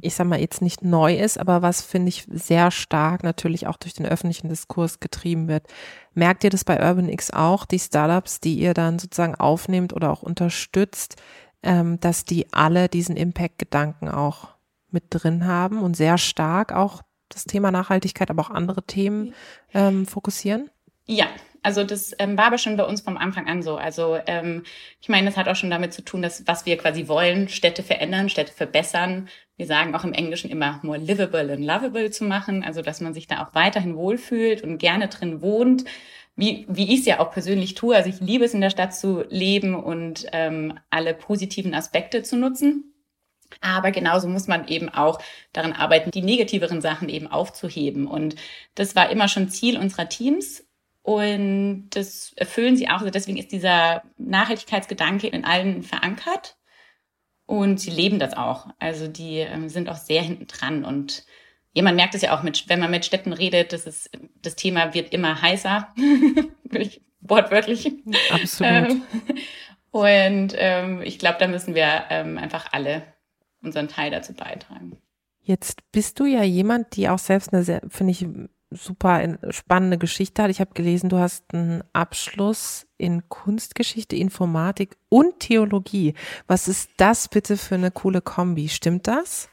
ich 0.01 0.15
sag 0.15 0.27
mal, 0.27 0.39
jetzt 0.39 0.61
nicht 0.61 0.83
neu 0.83 1.15
ist, 1.15 1.39
aber 1.39 1.61
was 1.61 1.81
finde 1.81 2.09
ich 2.09 2.27
sehr 2.29 2.69
stark 2.71 3.23
natürlich 3.23 3.67
auch 3.67 3.77
durch 3.77 3.93
den 3.93 4.05
öffentlichen 4.05 4.49
Diskurs 4.49 4.99
getrieben 4.99 5.47
wird. 5.47 5.67
Merkt 6.13 6.43
ihr 6.43 6.49
das 6.49 6.63
bei 6.63 6.75
UrbanX 6.75 7.31
auch, 7.31 7.65
die 7.65 7.79
Startups, 7.79 8.39
die 8.39 8.55
ihr 8.55 8.73
dann 8.73 8.99
sozusagen 8.99 9.35
aufnehmt 9.35 9.93
oder 9.93 10.11
auch 10.11 10.21
unterstützt, 10.21 11.15
ähm, 11.63 11.99
dass 11.99 12.25
die 12.25 12.51
alle 12.51 12.89
diesen 12.89 13.15
Impact-Gedanken 13.15 14.09
auch 14.09 14.49
mit 14.91 15.05
drin 15.09 15.45
haben 15.45 15.81
und 15.81 15.95
sehr 15.95 16.17
stark 16.17 16.73
auch 16.73 17.01
das 17.29 17.45
Thema 17.45 17.71
Nachhaltigkeit, 17.71 18.29
aber 18.29 18.41
auch 18.41 18.51
andere 18.51 18.83
Themen 18.83 19.33
ähm, 19.73 20.05
fokussieren? 20.05 20.69
Ja, 21.05 21.25
also 21.65 21.83
das 21.83 22.13
ähm, 22.19 22.37
war 22.37 22.45
aber 22.45 22.59
schon 22.59 22.77
bei 22.77 22.83
uns 22.83 23.01
vom 23.01 23.17
Anfang 23.17 23.47
an 23.47 23.63
so. 23.63 23.75
Also 23.75 24.19
ähm, 24.27 24.63
ich 25.01 25.09
meine, 25.09 25.25
das 25.25 25.35
hat 25.35 25.47
auch 25.47 25.55
schon 25.55 25.71
damit 25.71 25.93
zu 25.93 26.03
tun, 26.03 26.21
dass 26.21 26.47
was 26.47 26.67
wir 26.67 26.77
quasi 26.77 27.07
wollen, 27.07 27.49
Städte 27.49 27.81
verändern, 27.81 28.29
Städte 28.29 28.53
verbessern. 28.53 29.27
Wir 29.57 29.65
sagen 29.65 29.95
auch 29.95 30.03
im 30.03 30.13
Englischen 30.13 30.51
immer 30.51 30.79
more 30.83 30.99
livable 30.99 31.51
and 31.51 31.65
lovable 31.65 32.11
zu 32.11 32.23
machen, 32.23 32.63
also 32.63 32.83
dass 32.83 33.01
man 33.01 33.15
sich 33.15 33.25
da 33.27 33.43
auch 33.43 33.55
weiterhin 33.55 33.95
wohlfühlt 33.95 34.61
und 34.63 34.77
gerne 34.77 35.07
drin 35.07 35.41
wohnt. 35.41 35.85
Wie, 36.35 36.65
wie 36.69 36.93
ich 36.93 36.99
es 36.99 37.05
ja 37.05 37.19
auch 37.19 37.31
persönlich 37.31 37.73
tue. 37.73 37.95
Also 37.95 38.09
ich 38.09 38.19
liebe 38.19 38.45
es, 38.45 38.53
in 38.53 38.61
der 38.61 38.69
Stadt 38.69 38.93
zu 38.93 39.23
leben 39.29 39.73
und 39.73 40.27
ähm, 40.33 40.77
alle 40.89 41.13
positiven 41.13 41.73
Aspekte 41.73 42.23
zu 42.23 42.35
nutzen. 42.35 42.93
Aber 43.61 43.91
genauso 43.91 44.27
muss 44.27 44.47
man 44.47 44.67
eben 44.67 44.89
auch 44.89 45.19
daran 45.53 45.73
arbeiten, 45.73 46.11
die 46.11 46.21
negativeren 46.21 46.81
Sachen 46.81 47.09
eben 47.09 47.27
aufzuheben. 47.27 48.05
Und 48.07 48.35
das 48.75 48.95
war 48.95 49.09
immer 49.09 49.27
schon 49.27 49.49
Ziel 49.49 49.77
unserer 49.77 50.09
Teams, 50.09 50.64
und 51.05 51.91
das 51.91 52.33
erfüllen 52.35 52.75
sie 52.75 52.89
auch. 52.89 53.01
Also 53.01 53.11
deswegen 53.11 53.37
ist 53.37 53.51
dieser 53.51 54.01
Nachhaltigkeitsgedanke 54.17 55.27
in 55.27 55.45
allen 55.45 55.83
verankert. 55.83 56.57
Und 57.45 57.79
sie 57.79 57.91
leben 57.91 58.17
das 58.17 58.33
auch. 58.33 58.69
Also 58.79 59.07
die 59.07 59.37
ähm, 59.37 59.69
sind 59.69 59.87
auch 59.87 59.97
sehr 59.97 60.23
hinten 60.23 60.47
dran. 60.47 60.83
Und 60.83 61.23
ja, 61.73 61.83
man 61.83 61.95
merkt 61.95 62.15
es 62.15 62.23
ja 62.23 62.35
auch, 62.35 62.41
mit, 62.41 62.69
wenn 62.69 62.79
man 62.79 62.89
mit 62.89 63.05
Städten 63.05 63.33
redet, 63.33 63.71
das, 63.71 63.85
ist, 63.85 64.09
das 64.41 64.55
Thema 64.55 64.95
wird 64.95 65.13
immer 65.13 65.39
heißer. 65.39 65.93
Wortwörtlich. 67.21 67.93
Absolut. 68.31 68.89
Ähm, 68.89 69.01
und 69.91 70.55
ähm, 70.57 71.03
ich 71.03 71.19
glaube, 71.19 71.37
da 71.39 71.45
müssen 71.45 71.75
wir 71.75 72.05
ähm, 72.09 72.39
einfach 72.39 72.73
alle 72.73 73.03
unseren 73.61 73.89
Teil 73.89 74.09
dazu 74.09 74.33
beitragen. 74.33 74.97
Jetzt 75.39 75.83
bist 75.91 76.19
du 76.19 76.25
ja 76.25 76.41
jemand, 76.41 76.95
die 76.95 77.09
auch 77.09 77.19
selbst 77.19 77.53
eine 77.53 77.61
sehr, 77.61 77.81
finde 77.89 78.11
ich, 78.11 78.25
super 78.71 79.37
spannende 79.49 79.97
Geschichte 79.97 80.43
hat. 80.43 80.51
Ich 80.51 80.59
habe 80.59 80.73
gelesen, 80.73 81.09
du 81.09 81.17
hast 81.17 81.53
einen 81.53 81.83
Abschluss 81.93 82.87
in 82.97 83.27
Kunstgeschichte, 83.29 84.15
Informatik 84.15 84.97
und 85.09 85.39
Theologie. 85.39 86.13
Was 86.47 86.67
ist 86.67 86.89
das 86.97 87.27
bitte 87.27 87.57
für 87.57 87.75
eine 87.75 87.91
coole 87.91 88.21
Kombi? 88.21 88.69
Stimmt 88.69 89.07
das? 89.07 89.49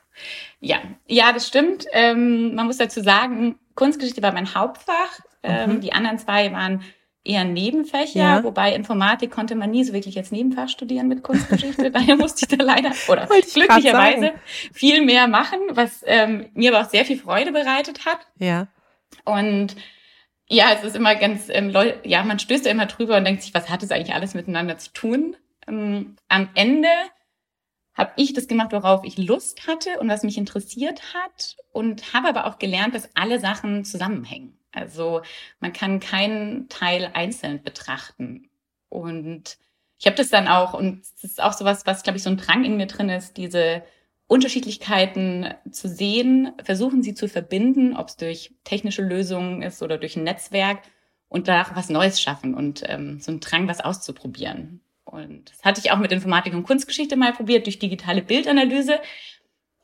Ja, 0.61 0.79
ja, 1.07 1.33
das 1.33 1.47
stimmt. 1.47 1.87
Ähm, 1.93 2.55
man 2.55 2.67
muss 2.67 2.79
dazu 2.79 3.03
sagen, 3.03 3.57
Kunstgeschichte 3.75 4.23
war 4.23 4.33
mein 4.33 4.55
Hauptfach. 4.55 5.21
Ähm, 5.43 5.75
mhm. 5.75 5.81
Die 5.81 5.93
anderen 5.93 6.19
zwei 6.19 6.53
waren 6.53 6.83
eher 7.25 7.45
Nebenfächer, 7.45 8.19
ja. 8.19 8.45
wobei 8.45 8.75
Informatik 8.75 9.31
konnte 9.31 9.55
man 9.55 9.71
nie 9.71 9.85
so 9.85 9.93
wirklich 9.93 10.17
als 10.19 10.33
Nebenfach 10.33 10.69
studieren 10.69 11.09
mit 11.09 11.23
Kunstgeschichte. 11.23 11.91
Daher 11.93 12.17
musste 12.17 12.47
ich 12.47 12.59
da 12.59 12.65
leider 12.65 12.93
oder 13.09 13.27
glücklicherweise 13.27 14.33
viel 14.73 15.05
mehr 15.05 15.29
machen, 15.29 15.59
was 15.71 16.03
ähm, 16.07 16.47
mir 16.55 16.75
aber 16.75 16.85
auch 16.85 16.91
sehr 16.91 17.05
viel 17.05 17.19
Freude 17.19 17.53
bereitet 17.53 18.07
hat. 18.07 18.19
Ja. 18.39 18.67
Und 19.25 19.77
ja, 20.49 20.73
es 20.73 20.85
ist 20.85 20.97
immer 20.97 21.15
ganz, 21.15 21.49
ähm, 21.49 21.75
ja, 22.05 22.23
man 22.25 22.39
stößt 22.39 22.67
ja 22.67 22.71
immer 22.71 22.87
drüber 22.87 23.17
und 23.17 23.25
denkt 23.25 23.43
sich, 23.43 23.55
was 23.55 23.71
hat 23.71 23.83
es 23.83 23.91
eigentlich 23.91 24.15
alles 24.15 24.35
miteinander 24.35 24.79
zu 24.79 24.93
tun? 24.93 25.37
Ähm, 25.67 26.17
am 26.29 26.51
Ende 26.55 26.89
habe 27.95 28.13
ich 28.17 28.33
das 28.33 28.49
gemacht, 28.49 28.73
worauf 28.73 29.05
ich 29.05 29.19
Lust 29.19 29.67
hatte 29.67 30.01
und 30.01 30.09
was 30.09 30.23
mich 30.23 30.39
interessiert 30.39 31.15
hat 31.15 31.57
und 31.73 32.13
habe 32.13 32.29
aber 32.29 32.47
auch 32.47 32.59
gelernt, 32.59 32.95
dass 32.95 33.15
alle 33.15 33.39
Sachen 33.39 33.85
zusammenhängen. 33.85 34.59
Also 34.73 35.23
man 35.61 35.73
kann 35.73 36.01
keinen 36.01 36.69
Teil 36.69 37.11
einzeln 37.13 37.63
betrachten. 37.63 38.49
Und 38.89 39.59
ich 39.99 40.07
habe 40.07 40.17
das 40.17 40.31
dann 40.31 40.49
auch, 40.49 40.75
und 40.75 41.03
es 41.03 41.25
ist 41.25 41.43
auch 41.43 41.53
sowas, 41.53 41.87
was, 41.87 42.03
glaube 42.03 42.17
ich, 42.17 42.23
so 42.23 42.31
ein 42.31 42.39
Drang 42.39 42.65
in 42.65 42.77
mir 42.77 42.87
drin 42.87 43.09
ist, 43.09 43.37
diese 43.37 43.83
Unterschiedlichkeiten 44.27 45.55
zu 45.71 45.89
sehen, 45.89 46.53
versuchen 46.63 47.03
sie 47.03 47.15
zu 47.15 47.29
verbinden, 47.29 47.97
ob 47.97 48.09
es 48.09 48.17
durch 48.17 48.55
technische 48.65 49.03
Lösungen 49.03 49.63
ist 49.63 49.83
oder 49.83 49.99
durch 49.99 50.17
ein 50.17 50.25
Netzwerk 50.25 50.83
und 51.29 51.49
danach 51.49 51.77
was 51.77 51.89
Neues 51.89 52.21
schaffen 52.21 52.55
und 52.55 52.83
ähm, 52.87 53.21
so 53.21 53.31
einen 53.31 53.41
Drang, 53.41 53.69
was 53.69 53.81
auszuprobieren. 53.81 54.81
Und 55.05 55.51
das 55.51 55.65
hatte 55.65 55.81
ich 55.81 55.91
auch 55.91 55.99
mit 55.99 56.13
Informatik 56.13 56.55
und 56.55 56.63
Kunstgeschichte 56.63 57.17
mal 57.17 57.33
probiert, 57.33 57.67
durch 57.67 57.79
digitale 57.79 58.23
Bildanalyse. 58.23 59.01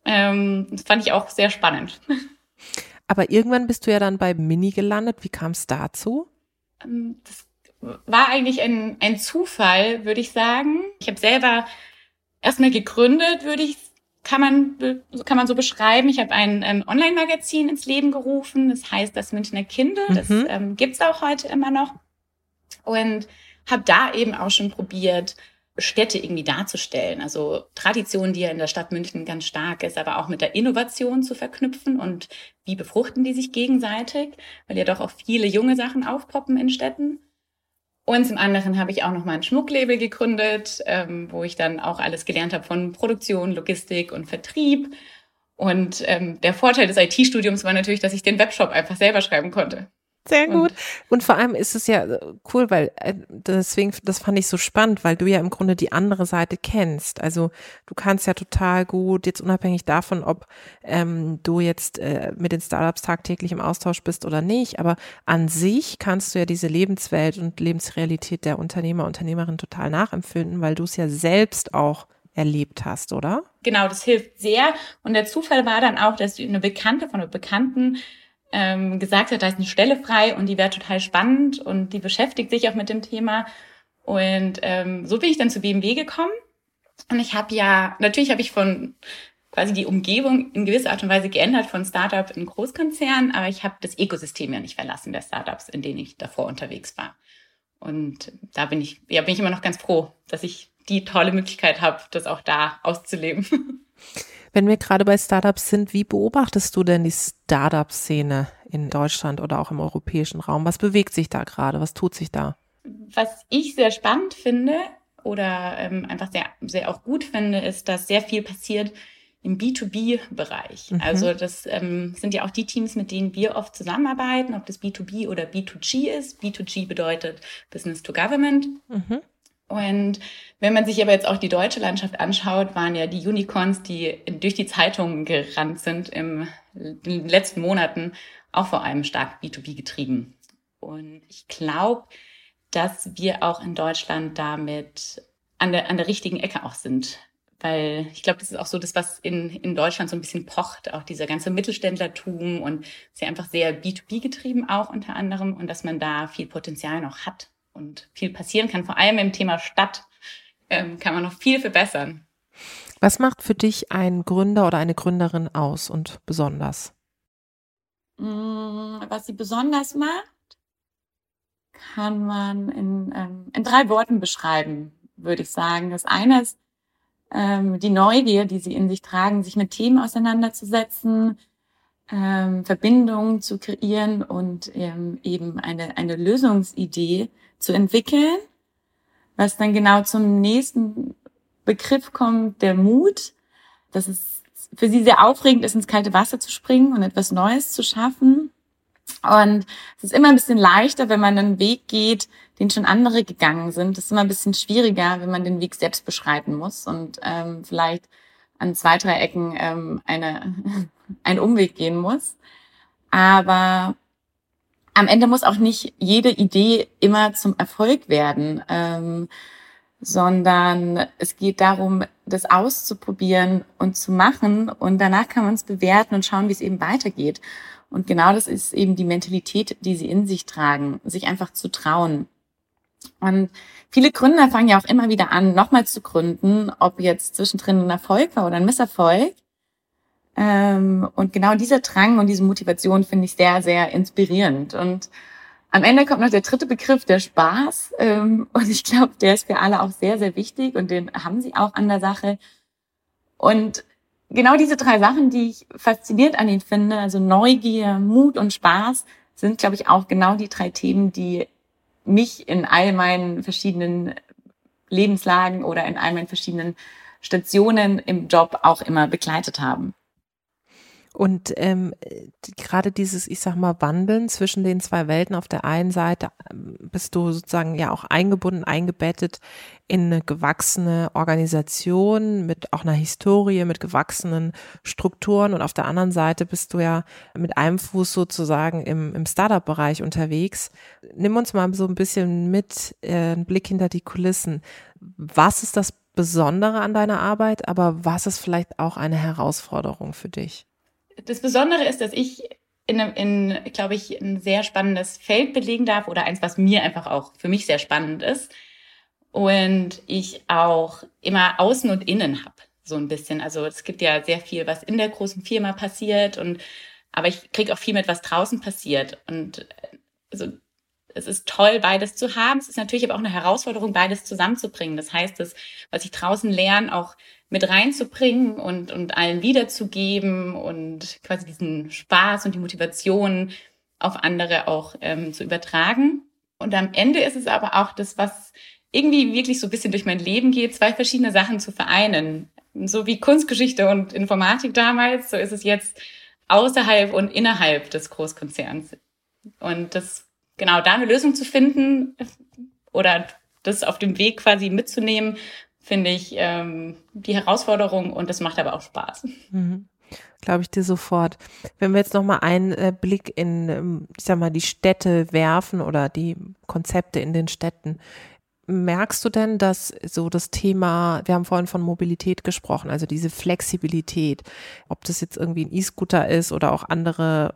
Ähm, 0.04 0.68
das 0.70 0.82
fand 0.82 1.02
ich 1.02 1.12
auch 1.12 1.28
sehr 1.28 1.50
spannend. 1.50 2.00
Aber 3.06 3.30
irgendwann 3.30 3.66
bist 3.66 3.86
du 3.86 3.90
ja 3.90 3.98
dann 3.98 4.18
bei 4.18 4.34
Mini 4.34 4.70
gelandet. 4.70 5.18
Wie 5.22 5.30
kam 5.30 5.52
es 5.52 5.66
dazu? 5.66 6.28
Ähm, 6.84 7.20
das 7.24 7.46
war 8.06 8.28
eigentlich 8.28 8.60
ein, 8.60 8.96
ein 9.00 9.18
Zufall, 9.18 10.04
würde 10.04 10.20
ich 10.20 10.32
sagen. 10.32 10.84
Ich 11.00 11.08
habe 11.08 11.18
selber 11.18 11.66
erstmal 12.40 12.70
gegründet, 12.70 13.44
würde 13.44 13.62
ich 13.62 13.76
kann 14.28 14.42
man, 14.42 15.02
kann 15.24 15.38
man 15.38 15.46
so 15.46 15.54
beschreiben. 15.54 16.10
Ich 16.10 16.18
habe 16.18 16.32
ein 16.32 16.62
ähm, 16.62 16.84
Online-Magazin 16.86 17.70
ins 17.70 17.86
Leben 17.86 18.12
gerufen. 18.12 18.68
Das 18.68 18.92
heißt 18.92 19.16
das 19.16 19.32
Münchner 19.32 19.64
Kindle. 19.64 20.04
Das 20.08 20.28
mhm. 20.28 20.46
ähm, 20.50 20.76
gibt 20.76 21.00
auch 21.00 21.22
heute 21.22 21.48
immer 21.48 21.70
noch. 21.70 21.94
Und 22.84 23.26
habe 23.66 23.84
da 23.86 24.12
eben 24.12 24.34
auch 24.34 24.50
schon 24.50 24.70
probiert, 24.70 25.34
Städte 25.78 26.18
irgendwie 26.18 26.44
darzustellen. 26.44 27.22
Also 27.22 27.64
Tradition, 27.74 28.34
die 28.34 28.40
ja 28.40 28.50
in 28.50 28.58
der 28.58 28.66
Stadt 28.66 28.92
München 28.92 29.24
ganz 29.24 29.46
stark 29.46 29.82
ist, 29.82 29.96
aber 29.96 30.18
auch 30.18 30.28
mit 30.28 30.42
der 30.42 30.54
Innovation 30.54 31.22
zu 31.22 31.34
verknüpfen 31.34 31.98
und 31.98 32.28
wie 32.66 32.76
befruchten 32.76 33.24
die 33.24 33.32
sich 33.32 33.52
gegenseitig, 33.52 34.36
weil 34.66 34.76
ja 34.76 34.84
doch 34.84 35.00
auch 35.00 35.10
viele 35.24 35.46
junge 35.46 35.74
Sachen 35.74 36.06
aufpoppen 36.06 36.58
in 36.58 36.68
Städten. 36.68 37.20
Und 38.08 38.24
zum 38.24 38.38
anderen 38.38 38.78
habe 38.78 38.90
ich 38.90 39.02
auch 39.02 39.12
noch 39.12 39.26
mal 39.26 39.34
ein 39.34 39.42
Schmucklabel 39.42 39.98
gegründet, 39.98 40.82
ähm, 40.86 41.30
wo 41.30 41.44
ich 41.44 41.56
dann 41.56 41.78
auch 41.78 42.00
alles 42.00 42.24
gelernt 42.24 42.54
habe 42.54 42.64
von 42.64 42.92
Produktion, 42.92 43.52
Logistik 43.52 44.12
und 44.12 44.24
Vertrieb. 44.24 44.94
Und 45.56 46.02
ähm, 46.06 46.40
der 46.40 46.54
Vorteil 46.54 46.86
des 46.86 46.96
IT-Studiums 46.96 47.64
war 47.64 47.74
natürlich, 47.74 48.00
dass 48.00 48.14
ich 48.14 48.22
den 48.22 48.38
Webshop 48.38 48.70
einfach 48.70 48.96
selber 48.96 49.20
schreiben 49.20 49.50
konnte. 49.50 49.90
Sehr 50.28 50.46
gut. 50.46 50.72
Und 51.08 51.22
vor 51.22 51.36
allem 51.36 51.54
ist 51.54 51.74
es 51.74 51.86
ja 51.86 52.04
äh, 52.04 52.18
cool, 52.52 52.70
weil 52.70 52.92
äh, 52.96 53.14
deswegen, 53.28 53.92
das 54.04 54.18
fand 54.18 54.38
ich 54.38 54.46
so 54.46 54.56
spannend, 54.56 55.04
weil 55.04 55.16
du 55.16 55.26
ja 55.26 55.38
im 55.38 55.50
Grunde 55.50 55.76
die 55.76 55.92
andere 55.92 56.26
Seite 56.26 56.56
kennst. 56.56 57.22
Also 57.22 57.50
du 57.86 57.94
kannst 57.94 58.26
ja 58.26 58.34
total 58.34 58.84
gut, 58.84 59.26
jetzt 59.26 59.40
unabhängig 59.40 59.84
davon, 59.84 60.22
ob 60.22 60.46
ähm, 60.82 61.40
du 61.42 61.60
jetzt 61.60 61.98
äh, 61.98 62.32
mit 62.36 62.52
den 62.52 62.60
Startups 62.60 63.02
tagtäglich 63.02 63.52
im 63.52 63.60
Austausch 63.60 64.02
bist 64.02 64.24
oder 64.24 64.42
nicht, 64.42 64.78
aber 64.78 64.96
an 65.24 65.48
sich 65.48 65.98
kannst 65.98 66.34
du 66.34 66.40
ja 66.40 66.44
diese 66.44 66.68
Lebenswelt 66.68 67.38
und 67.38 67.58
Lebensrealität 67.60 68.44
der 68.44 68.58
Unternehmer, 68.58 69.06
Unternehmerin 69.06 69.58
total 69.58 69.90
nachempfinden, 69.90 70.60
weil 70.60 70.74
du 70.74 70.84
es 70.84 70.96
ja 70.96 71.08
selbst 71.08 71.74
auch 71.74 72.06
erlebt 72.34 72.84
hast, 72.84 73.12
oder? 73.12 73.42
Genau, 73.64 73.88
das 73.88 74.04
hilft 74.04 74.38
sehr. 74.38 74.72
Und 75.02 75.14
der 75.14 75.26
Zufall 75.26 75.66
war 75.66 75.80
dann 75.80 75.98
auch, 75.98 76.14
dass 76.14 76.38
eine 76.38 76.60
Bekannte 76.60 77.08
von 77.08 77.20
einer 77.20 77.28
Bekannten 77.28 77.98
ähm, 78.52 78.98
gesagt 78.98 79.30
hat, 79.30 79.42
da 79.42 79.48
ist 79.48 79.56
eine 79.56 79.66
Stelle 79.66 79.96
frei 79.96 80.34
und 80.34 80.46
die 80.46 80.58
wäre 80.58 80.70
total 80.70 81.00
spannend 81.00 81.58
und 81.58 81.92
die 81.92 81.98
beschäftigt 81.98 82.50
sich 82.50 82.68
auch 82.68 82.74
mit 82.74 82.88
dem 82.88 83.02
Thema. 83.02 83.46
Und 84.04 84.60
ähm, 84.62 85.06
so 85.06 85.18
bin 85.18 85.30
ich 85.30 85.38
dann 85.38 85.50
zu 85.50 85.60
BMW 85.60 85.94
gekommen. 85.94 86.32
Und 87.10 87.20
ich 87.20 87.34
habe 87.34 87.54
ja, 87.54 87.96
natürlich 88.00 88.30
habe 88.30 88.40
ich 88.40 88.50
von 88.50 88.94
quasi 89.50 89.72
die 89.72 89.86
Umgebung 89.86 90.52
in 90.52 90.66
gewisser 90.66 90.90
Art 90.90 91.02
und 91.02 91.08
Weise 91.08 91.28
geändert 91.28 91.66
von 91.66 91.84
Startup 91.84 92.30
in 92.36 92.46
Großkonzern, 92.46 93.32
aber 93.32 93.48
ich 93.48 93.64
habe 93.64 93.76
das 93.80 93.98
Ökosystem 93.98 94.52
ja 94.52 94.60
nicht 94.60 94.74
verlassen 94.74 95.12
der 95.12 95.22
Startups, 95.22 95.68
in 95.68 95.82
denen 95.82 95.98
ich 95.98 96.16
davor 96.16 96.46
unterwegs 96.46 96.96
war. 96.98 97.16
Und 97.78 98.32
da 98.54 98.66
bin 98.66 98.80
ich, 98.80 99.00
ja, 99.08 99.22
bin 99.22 99.34
ich 99.34 99.40
immer 99.40 99.50
noch 99.50 99.62
ganz 99.62 99.76
froh, 99.76 100.12
dass 100.28 100.42
ich 100.42 100.70
die 100.88 101.04
tolle 101.04 101.32
Möglichkeit 101.32 101.80
habe, 101.80 102.00
das 102.10 102.26
auch 102.26 102.40
da 102.40 102.80
auszuleben. 102.82 103.86
Wenn 104.52 104.66
wir 104.66 104.76
gerade 104.76 105.04
bei 105.04 105.18
Startups 105.18 105.68
sind, 105.68 105.92
wie 105.92 106.04
beobachtest 106.04 106.74
du 106.76 106.84
denn 106.84 107.04
die 107.04 107.12
Startup-Szene 107.12 108.48
in 108.70 108.90
Deutschland 108.90 109.40
oder 109.40 109.60
auch 109.60 109.70
im 109.70 109.80
europäischen 109.80 110.40
Raum? 110.40 110.64
Was 110.64 110.78
bewegt 110.78 111.14
sich 111.14 111.28
da 111.28 111.44
gerade? 111.44 111.80
Was 111.80 111.94
tut 111.94 112.14
sich 112.14 112.30
da? 112.30 112.56
Was 112.84 113.44
ich 113.48 113.74
sehr 113.74 113.90
spannend 113.90 114.34
finde 114.34 114.74
oder 115.22 115.76
ähm, 115.78 116.06
einfach 116.08 116.30
sehr, 116.32 116.46
sehr 116.60 116.88
auch 116.88 117.02
gut 117.02 117.24
finde, 117.24 117.58
ist, 117.58 117.88
dass 117.88 118.06
sehr 118.06 118.22
viel 118.22 118.42
passiert 118.42 118.92
im 119.42 119.56
B2B-Bereich. 119.56 120.90
Mhm. 120.90 121.00
Also 121.00 121.32
das 121.32 121.66
ähm, 121.66 122.14
sind 122.18 122.34
ja 122.34 122.44
auch 122.44 122.50
die 122.50 122.66
Teams, 122.66 122.96
mit 122.96 123.10
denen 123.10 123.34
wir 123.34 123.56
oft 123.56 123.74
zusammenarbeiten, 123.74 124.54
ob 124.54 124.66
das 124.66 124.82
B2B 124.82 125.28
oder 125.28 125.44
B2G 125.44 126.08
ist. 126.08 126.42
B2G 126.42 126.88
bedeutet 126.88 127.40
Business 127.70 128.02
to 128.02 128.12
Government. 128.12 128.66
Mhm. 128.88 129.20
Und 129.68 130.18
wenn 130.60 130.72
man 130.72 130.86
sich 130.86 131.00
aber 131.02 131.12
jetzt 131.12 131.28
auch 131.28 131.36
die 131.36 131.50
deutsche 131.50 131.78
Landschaft 131.78 132.18
anschaut, 132.20 132.74
waren 132.74 132.94
ja 132.94 133.06
die 133.06 133.26
Unicorns, 133.26 133.82
die 133.82 134.18
durch 134.40 134.54
die 134.54 134.66
Zeitungen 134.66 135.26
gerannt 135.26 135.78
sind 135.78 136.08
im, 136.08 136.48
in 136.74 137.02
den 137.02 137.28
letzten 137.28 137.60
Monaten, 137.60 138.12
auch 138.50 138.68
vor 138.68 138.82
allem 138.82 139.04
stark 139.04 139.42
B2B 139.42 139.76
getrieben. 139.76 140.34
Und 140.80 141.22
ich 141.28 141.46
glaube, 141.48 142.04
dass 142.70 143.10
wir 143.16 143.42
auch 143.42 143.62
in 143.62 143.74
Deutschland 143.74 144.38
damit 144.38 145.22
an 145.58 145.72
der, 145.72 145.90
an 145.90 145.98
der 145.98 146.08
richtigen 146.08 146.40
Ecke 146.40 146.64
auch 146.64 146.74
sind. 146.74 147.18
weil 147.60 148.06
ich 148.12 148.22
glaube, 148.22 148.38
das 148.38 148.50
ist 148.50 148.56
auch 148.56 148.66
so 148.66 148.78
das, 148.78 148.94
was 148.94 149.18
in, 149.18 149.50
in 149.50 149.74
Deutschland 149.74 150.08
so 150.08 150.16
ein 150.16 150.20
bisschen 150.20 150.46
pocht, 150.46 150.94
auch 150.94 151.02
dieser 151.02 151.26
ganze 151.26 151.50
Mittelständlertum 151.50 152.62
und 152.62 152.86
ist 152.86 153.20
ja 153.20 153.28
einfach 153.28 153.48
sehr 153.50 153.82
B2B 153.82 154.22
getrieben 154.22 154.68
auch 154.68 154.88
unter 154.90 155.16
anderem 155.16 155.54
und 155.54 155.66
dass 155.66 155.84
man 155.84 155.98
da 155.98 156.26
viel 156.28 156.46
Potenzial 156.46 157.00
noch 157.00 157.26
hat 157.26 157.50
und 157.78 158.08
viel 158.12 158.30
passieren 158.30 158.68
kann. 158.68 158.84
Vor 158.84 158.98
allem 158.98 159.18
im 159.18 159.32
Thema 159.32 159.58
Stadt 159.58 160.04
ähm, 160.68 160.98
kann 160.98 161.14
man 161.14 161.22
noch 161.22 161.32
viel 161.32 161.60
verbessern. 161.60 162.26
Was 163.00 163.18
macht 163.18 163.42
für 163.42 163.54
dich 163.54 163.92
ein 163.92 164.24
Gründer 164.24 164.66
oder 164.66 164.78
eine 164.78 164.94
Gründerin 164.94 165.48
aus 165.54 165.88
und 165.88 166.18
besonders? 166.26 166.92
Mm, 168.18 169.00
was 169.08 169.26
sie 169.26 169.32
besonders 169.32 169.94
macht, 169.94 170.26
kann 171.94 172.26
man 172.26 172.68
in, 172.68 173.12
ähm, 173.14 173.46
in 173.54 173.62
drei 173.62 173.88
Worten 173.88 174.18
beschreiben, 174.18 174.92
würde 175.16 175.42
ich 175.42 175.50
sagen. 175.50 175.90
Das 175.90 176.04
eine 176.04 176.42
ist 176.42 176.58
ähm, 177.30 177.78
die 177.78 177.90
Neugier, 177.90 178.44
die 178.44 178.58
sie 178.58 178.74
in 178.74 178.88
sich 178.88 179.02
tragen, 179.02 179.44
sich 179.44 179.54
mit 179.54 179.70
Themen 179.70 179.98
auseinanderzusetzen, 179.98 181.38
ähm, 182.10 182.64
Verbindungen 182.64 183.40
zu 183.40 183.58
kreieren 183.58 184.22
und 184.22 184.74
ähm, 184.74 185.18
eben 185.22 185.60
eine, 185.60 185.96
eine 185.96 186.16
Lösungsidee 186.16 187.30
zu 187.58 187.72
entwickeln, 187.72 188.38
was 189.36 189.56
dann 189.56 189.72
genau 189.72 190.02
zum 190.02 190.40
nächsten 190.40 191.14
Begriff 191.64 192.12
kommt, 192.12 192.62
der 192.62 192.74
Mut. 192.74 193.34
Das 193.92 194.08
ist 194.08 194.42
für 194.74 194.88
sie 194.88 195.02
sehr 195.02 195.24
aufregend 195.24 195.64
ist, 195.64 195.74
ins 195.74 195.86
kalte 195.86 196.12
Wasser 196.12 196.38
zu 196.40 196.50
springen 196.50 196.92
und 196.92 197.02
etwas 197.02 197.32
Neues 197.32 197.72
zu 197.72 197.82
schaffen. 197.82 198.50
Und 199.22 199.66
es 199.96 200.04
ist 200.04 200.12
immer 200.12 200.28
ein 200.28 200.34
bisschen 200.34 200.58
leichter, 200.58 201.08
wenn 201.08 201.20
man 201.20 201.38
einen 201.38 201.58
Weg 201.58 201.88
geht, 201.88 202.28
den 202.58 202.70
schon 202.70 202.84
andere 202.84 203.24
gegangen 203.24 203.72
sind. 203.72 203.96
Es 203.96 204.06
ist 204.06 204.10
immer 204.12 204.20
ein 204.20 204.28
bisschen 204.28 204.54
schwieriger, 204.54 205.20
wenn 205.20 205.30
man 205.30 205.44
den 205.44 205.60
Weg 205.60 205.74
selbst 205.74 206.04
beschreiten 206.04 206.54
muss 206.54 206.86
und 206.86 207.18
ähm, 207.22 207.64
vielleicht 207.64 208.08
an 208.58 208.74
zwei, 208.74 208.98
drei 208.98 209.20
Ecken 209.20 209.54
ähm, 209.58 210.02
eine, 210.04 210.54
einen 211.22 211.38
Umweg 211.40 211.74
gehen 211.74 211.96
muss. 211.96 212.36
Aber 213.10 213.96
am 214.98 215.06
Ende 215.06 215.28
muss 215.28 215.44
auch 215.44 215.58
nicht 215.58 215.94
jede 215.98 216.30
Idee 216.30 216.88
immer 216.98 217.32
zum 217.32 217.54
Erfolg 217.56 218.08
werden, 218.08 218.64
ähm, 218.68 219.28
sondern 220.00 221.06
es 221.18 221.36
geht 221.36 221.60
darum, 221.60 222.02
das 222.26 222.50
auszuprobieren 222.50 223.64
und 223.78 223.96
zu 223.96 224.10
machen 224.10 224.68
und 224.68 224.98
danach 224.98 225.28
kann 225.28 225.44
man 225.44 225.54
es 225.54 225.62
bewerten 225.62 226.16
und 226.16 226.24
schauen, 226.24 226.48
wie 226.48 226.52
es 226.52 226.60
eben 226.60 226.80
weitergeht. 226.80 227.40
Und 227.90 228.08
genau 228.08 228.32
das 228.32 228.48
ist 228.48 228.74
eben 228.74 228.96
die 228.96 229.04
Mentalität, 229.04 229.76
die 229.82 229.94
sie 229.94 230.08
in 230.08 230.26
sich 230.26 230.46
tragen, 230.46 231.00
sich 231.04 231.28
einfach 231.28 231.52
zu 231.52 231.68
trauen. 231.70 232.26
Und 233.20 233.50
viele 233.88 234.10
Gründer 234.10 234.48
fangen 234.48 234.68
ja 234.68 234.80
auch 234.80 234.84
immer 234.84 235.08
wieder 235.08 235.30
an, 235.30 235.54
nochmal 235.54 235.86
zu 235.86 236.00
gründen, 236.00 236.72
ob 236.80 237.00
jetzt 237.00 237.36
zwischendrin 237.36 237.82
ein 237.82 237.90
Erfolg 237.90 238.34
war 238.34 238.46
oder 238.48 238.56
ein 238.56 238.64
Misserfolg. 238.64 239.34
Ähm, 240.40 241.08
und 241.16 241.32
genau 241.32 241.56
dieser 241.56 241.80
Drang 241.80 242.20
und 242.20 242.28
diese 242.28 242.44
Motivation 242.44 243.02
finde 243.02 243.24
ich 243.24 243.32
sehr, 243.32 243.60
sehr 243.60 243.90
inspirierend. 243.90 244.72
Und 244.72 245.10
am 245.72 245.82
Ende 245.82 246.06
kommt 246.06 246.20
noch 246.20 246.30
der 246.30 246.42
dritte 246.42 246.66
Begriff, 246.66 247.04
der 247.04 247.18
Spaß. 247.18 247.94
Ähm, 247.98 248.46
und 248.52 248.68
ich 248.68 248.84
glaube, 248.84 249.14
der 249.20 249.34
ist 249.34 249.48
für 249.48 249.58
alle 249.58 249.82
auch 249.82 249.90
sehr, 249.90 250.16
sehr 250.16 250.36
wichtig 250.36 250.76
und 250.76 250.92
den 250.92 251.10
haben 251.12 251.42
sie 251.42 251.56
auch 251.56 251.74
an 251.74 251.88
der 251.88 251.98
Sache. 251.98 252.38
Und 253.36 253.84
genau 254.30 254.56
diese 254.56 254.76
drei 254.76 255.00
Sachen, 255.00 255.30
die 255.30 255.50
ich 255.50 255.66
faszinierend 255.74 256.38
an 256.38 256.48
ihn 256.48 256.60
finde, 256.60 256.98
also 256.98 257.18
Neugier, 257.18 257.98
Mut 257.98 258.38
und 258.38 258.52
Spaß, 258.52 259.06
sind, 259.34 259.58
glaube 259.58 259.74
ich, 259.74 259.88
auch 259.88 260.06
genau 260.06 260.36
die 260.36 260.48
drei 260.48 260.70
Themen, 260.70 261.10
die 261.10 261.48
mich 262.04 262.48
in 262.48 262.64
all 262.64 262.92
meinen 262.92 263.42
verschiedenen 263.42 264.14
Lebenslagen 264.88 265.64
oder 265.64 265.84
in 265.84 265.98
all 265.98 266.14
meinen 266.14 266.28
verschiedenen 266.28 266.76
Stationen 267.20 267.98
im 267.98 268.28
Job 268.28 268.60
auch 268.62 268.82
immer 268.82 269.08
begleitet 269.08 269.58
haben. 269.58 269.94
Und 271.18 271.52
ähm, 271.56 271.94
gerade 272.56 272.92
dieses, 272.92 273.26
ich 273.26 273.40
sag 273.40 273.56
mal, 273.56 273.74
Wandeln 273.80 274.28
zwischen 274.28 274.62
den 274.62 274.78
zwei 274.78 275.08
Welten. 275.08 275.34
Auf 275.34 275.48
der 275.48 275.64
einen 275.64 275.90
Seite 275.90 276.28
ähm, 276.48 276.76
bist 276.80 277.16
du 277.16 277.32
sozusagen 277.32 277.74
ja 277.74 277.90
auch 277.90 278.04
eingebunden, 278.04 278.62
eingebettet 278.62 279.40
in 279.88 280.12
eine 280.12 280.20
gewachsene 280.20 281.10
Organisation 281.14 282.46
mit 282.46 282.72
auch 282.72 282.82
einer 282.82 282.92
Historie, 282.92 283.64
mit 283.64 283.80
gewachsenen 283.80 284.52
Strukturen. 284.84 285.54
Und 285.54 285.62
auf 285.62 285.72
der 285.72 285.86
anderen 285.86 286.12
Seite 286.12 286.46
bist 286.46 286.72
du 286.72 286.78
ja 286.78 287.02
mit 287.36 287.56
einem 287.56 287.80
Fuß 287.80 288.12
sozusagen 288.12 288.84
im, 288.84 289.12
im 289.16 289.26
Startup-Bereich 289.26 290.04
unterwegs. 290.04 290.70
Nimm 291.16 291.36
uns 291.36 291.52
mal 291.52 291.74
so 291.74 291.88
ein 291.88 291.96
bisschen 291.96 292.52
mit, 292.52 292.94
äh, 293.00 293.32
einen 293.32 293.44
Blick 293.44 293.66
hinter 293.66 293.88
die 293.88 294.02
Kulissen. 294.02 294.62
Was 295.00 295.64
ist 295.64 295.76
das 295.76 295.92
Besondere 296.14 296.80
an 296.80 296.94
deiner 296.94 297.18
Arbeit, 297.18 297.66
aber 297.66 298.04
was 298.04 298.28
ist 298.28 298.38
vielleicht 298.38 298.78
auch 298.78 298.96
eine 298.96 299.16
Herausforderung 299.16 300.12
für 300.12 300.28
dich? 300.28 300.67
Das 301.24 301.40
Besondere 301.40 301.84
ist, 301.84 302.00
dass 302.00 302.12
ich 302.12 302.42
in, 302.86 303.00
in 303.00 303.58
glaube 303.72 303.94
ich, 303.94 304.20
ein 304.20 304.40
sehr 304.40 304.62
spannendes 304.62 305.18
Feld 305.18 305.52
belegen 305.52 305.84
darf 305.86 306.08
oder 306.08 306.24
eins, 306.24 306.42
was 306.42 306.56
mir 306.56 306.82
einfach 306.82 307.06
auch 307.06 307.32
für 307.36 307.48
mich 307.48 307.66
sehr 307.66 307.78
spannend 307.78 308.22
ist. 308.22 308.52
Und 309.30 310.02
ich 310.06 310.42
auch 310.48 311.04
immer 311.20 311.60
Außen 311.60 311.90
und 311.90 312.08
Innen 312.08 312.44
habe, 312.44 312.56
so 312.82 312.96
ein 312.96 313.08
bisschen. 313.08 313.40
Also 313.42 313.66
es 313.66 313.84
gibt 313.84 314.00
ja 314.00 314.24
sehr 314.24 314.40
viel, 314.40 314.66
was 314.66 314.82
in 314.82 314.96
der 314.96 315.10
großen 315.10 315.42
Firma 315.42 315.72
passiert 315.72 316.38
und 316.38 316.58
aber 317.12 317.28
ich 317.28 317.52
kriege 317.52 317.72
auch 317.72 317.78
viel 317.78 317.94
mit, 317.94 318.08
was 318.08 318.22
draußen 318.22 318.60
passiert. 318.60 319.18
Und 319.26 319.66
also 320.32 320.52
es 321.08 321.26
ist 321.26 321.48
toll, 321.48 321.80
beides 321.80 322.16
zu 322.16 322.36
haben. 322.36 322.58
Es 322.58 322.68
ist 322.68 322.76
natürlich 322.76 323.04
aber 323.04 323.14
auch 323.14 323.18
eine 323.18 323.32
Herausforderung, 323.32 323.92
beides 323.92 324.24
zusammenzubringen. 324.24 324.96
Das 324.96 325.12
heißt, 325.12 325.40
das, 325.40 325.54
was 325.90 326.04
ich 326.04 326.10
draußen 326.10 326.50
lerne, 326.50 326.94
auch 326.94 327.16
mit 327.50 327.68
reinzubringen 327.68 328.54
und, 328.54 328.92
und 328.92 329.16
allen 329.16 329.42
wiederzugeben 329.42 330.54
und 330.54 331.18
quasi 331.22 331.46
diesen 331.46 331.90
Spaß 331.90 332.44
und 332.44 332.54
die 332.54 332.58
Motivation 332.58 333.52
auf 333.98 334.16
andere 334.22 334.68
auch 334.68 334.94
ähm, 335.00 335.32
zu 335.32 335.44
übertragen. 335.44 336.22
Und 336.58 336.74
am 336.74 336.90
Ende 336.92 337.20
ist 337.20 337.36
es 337.36 337.46
aber 337.46 337.74
auch 337.74 337.92
das, 337.92 338.18
was 338.18 338.52
irgendwie 338.90 339.32
wirklich 339.32 339.60
so 339.60 339.66
ein 339.66 339.70
bisschen 339.70 339.92
durch 339.92 340.04
mein 340.04 340.18
Leben 340.18 340.50
geht, 340.50 340.74
zwei 340.74 340.92
verschiedene 340.92 341.32
Sachen 341.32 341.60
zu 341.60 341.72
vereinen. 341.72 342.50
So 342.74 343.06
wie 343.06 343.20
Kunstgeschichte 343.20 343.88
und 343.88 344.12
Informatik 344.12 344.74
damals, 344.74 345.30
so 345.30 345.36
ist 345.36 345.52
es 345.52 345.64
jetzt 345.64 346.00
außerhalb 346.48 347.12
und 347.12 347.32
innerhalb 347.32 347.90
des 347.90 348.10
Großkonzerns. 348.10 348.96
Und 349.60 349.94
das, 349.94 350.26
genau 350.56 350.80
da 350.80 350.94
eine 350.94 351.04
Lösung 351.06 351.34
zu 351.34 351.44
finden 351.44 352.16
oder 352.92 353.26
das 353.62 353.84
auf 353.84 353.98
dem 353.98 354.18
Weg 354.18 354.38
quasi 354.38 354.70
mitzunehmen 354.70 355.36
finde 355.88 356.10
ich 356.10 356.34
ähm, 356.36 356.96
die 357.14 357.34
Herausforderung 357.34 358.12
und 358.12 358.28
das 358.30 358.40
macht 358.40 358.58
aber 358.58 358.74
auch 358.74 358.82
Spaß. 358.82 359.26
Mhm. 359.50 359.88
Glaube 360.40 360.62
ich 360.62 360.70
dir 360.70 360.84
sofort. 360.84 361.36
Wenn 361.78 361.92
wir 361.92 361.98
jetzt 361.98 362.14
nochmal 362.14 362.40
einen 362.40 362.72
äh, 362.72 362.92
Blick 362.98 363.32
in, 363.36 363.68
ähm, 363.68 364.08
ich 364.16 364.24
sag 364.24 364.38
mal, 364.38 364.50
die 364.50 364.60
Städte 364.60 365.32
werfen 365.32 365.80
oder 365.80 366.08
die 366.08 366.36
Konzepte 366.66 367.20
in 367.20 367.32
den 367.32 367.48
Städten, 367.48 367.98
merkst 368.66 369.24
du 369.24 369.30
denn, 369.30 369.58
dass 369.58 369.92
so 370.04 370.28
das 370.28 370.50
Thema, 370.50 371.22
wir 371.24 371.34
haben 371.34 371.46
vorhin 371.46 371.66
von 371.66 371.80
Mobilität 371.80 372.44
gesprochen, 372.44 372.90
also 372.90 373.06
diese 373.06 373.30
Flexibilität, 373.30 374.42
ob 374.88 375.04
das 375.04 375.20
jetzt 375.20 375.38
irgendwie 375.38 375.64
ein 375.64 375.72
E-Scooter 375.72 376.28
ist 376.28 376.52
oder 376.52 376.72
auch 376.72 376.84
andere 376.84 377.54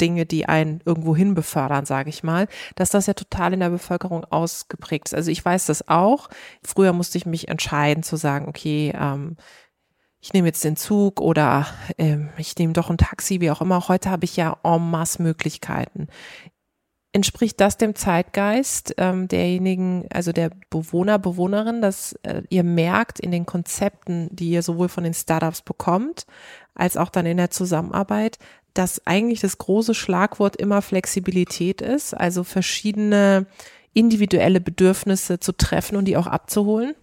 Dinge, 0.00 0.26
die 0.26 0.46
einen 0.46 0.80
irgendwo 0.84 1.16
hin 1.16 1.34
befördern, 1.34 1.86
sage 1.86 2.10
ich 2.10 2.22
mal, 2.22 2.48
dass 2.74 2.90
das 2.90 3.06
ja 3.06 3.14
total 3.14 3.52
in 3.52 3.60
der 3.60 3.70
Bevölkerung 3.70 4.24
ausgeprägt 4.24 5.08
ist. 5.08 5.14
Also 5.14 5.30
ich 5.30 5.44
weiß 5.44 5.66
das 5.66 5.88
auch. 5.88 6.28
Früher 6.62 6.92
musste 6.92 7.18
ich 7.18 7.26
mich 7.26 7.48
entscheiden 7.48 8.02
zu 8.02 8.16
sagen, 8.16 8.48
okay, 8.48 8.92
ähm, 8.98 9.36
ich 10.20 10.32
nehme 10.32 10.48
jetzt 10.48 10.64
den 10.64 10.76
Zug 10.76 11.20
oder 11.20 11.66
ähm, 11.98 12.30
ich 12.36 12.56
nehme 12.58 12.72
doch 12.72 12.90
ein 12.90 12.98
Taxi, 12.98 13.40
wie 13.40 13.50
auch 13.50 13.60
immer. 13.60 13.86
Heute 13.88 14.10
habe 14.10 14.24
ich 14.24 14.36
ja 14.36 14.56
en 14.64 14.90
masse 14.90 15.22
Möglichkeiten. 15.22 16.08
Entspricht 17.12 17.60
das 17.60 17.76
dem 17.78 17.94
Zeitgeist 17.94 18.94
ähm, 18.98 19.28
derjenigen, 19.28 20.06
also 20.12 20.32
der 20.32 20.50
Bewohner, 20.68 21.18
Bewohnerin, 21.18 21.80
dass 21.80 22.14
äh, 22.24 22.42
ihr 22.50 22.64
merkt 22.64 23.20
in 23.20 23.30
den 23.30 23.46
Konzepten, 23.46 24.28
die 24.32 24.50
ihr 24.50 24.62
sowohl 24.62 24.88
von 24.88 25.04
den 25.04 25.14
Startups 25.14 25.62
bekommt, 25.62 26.26
als 26.74 26.96
auch 26.96 27.08
dann 27.08 27.24
in 27.24 27.36
der 27.36 27.50
Zusammenarbeit, 27.50 28.38
dass 28.78 29.06
eigentlich 29.06 29.40
das 29.40 29.58
große 29.58 29.94
Schlagwort 29.94 30.56
immer 30.56 30.82
Flexibilität 30.82 31.80
ist, 31.80 32.14
also 32.14 32.44
verschiedene 32.44 33.46
individuelle 33.92 34.60
Bedürfnisse 34.60 35.40
zu 35.40 35.52
treffen 35.52 35.96
und 35.96 36.04
die 36.04 36.16
auch 36.16 36.26
abzuholen? 36.26 36.94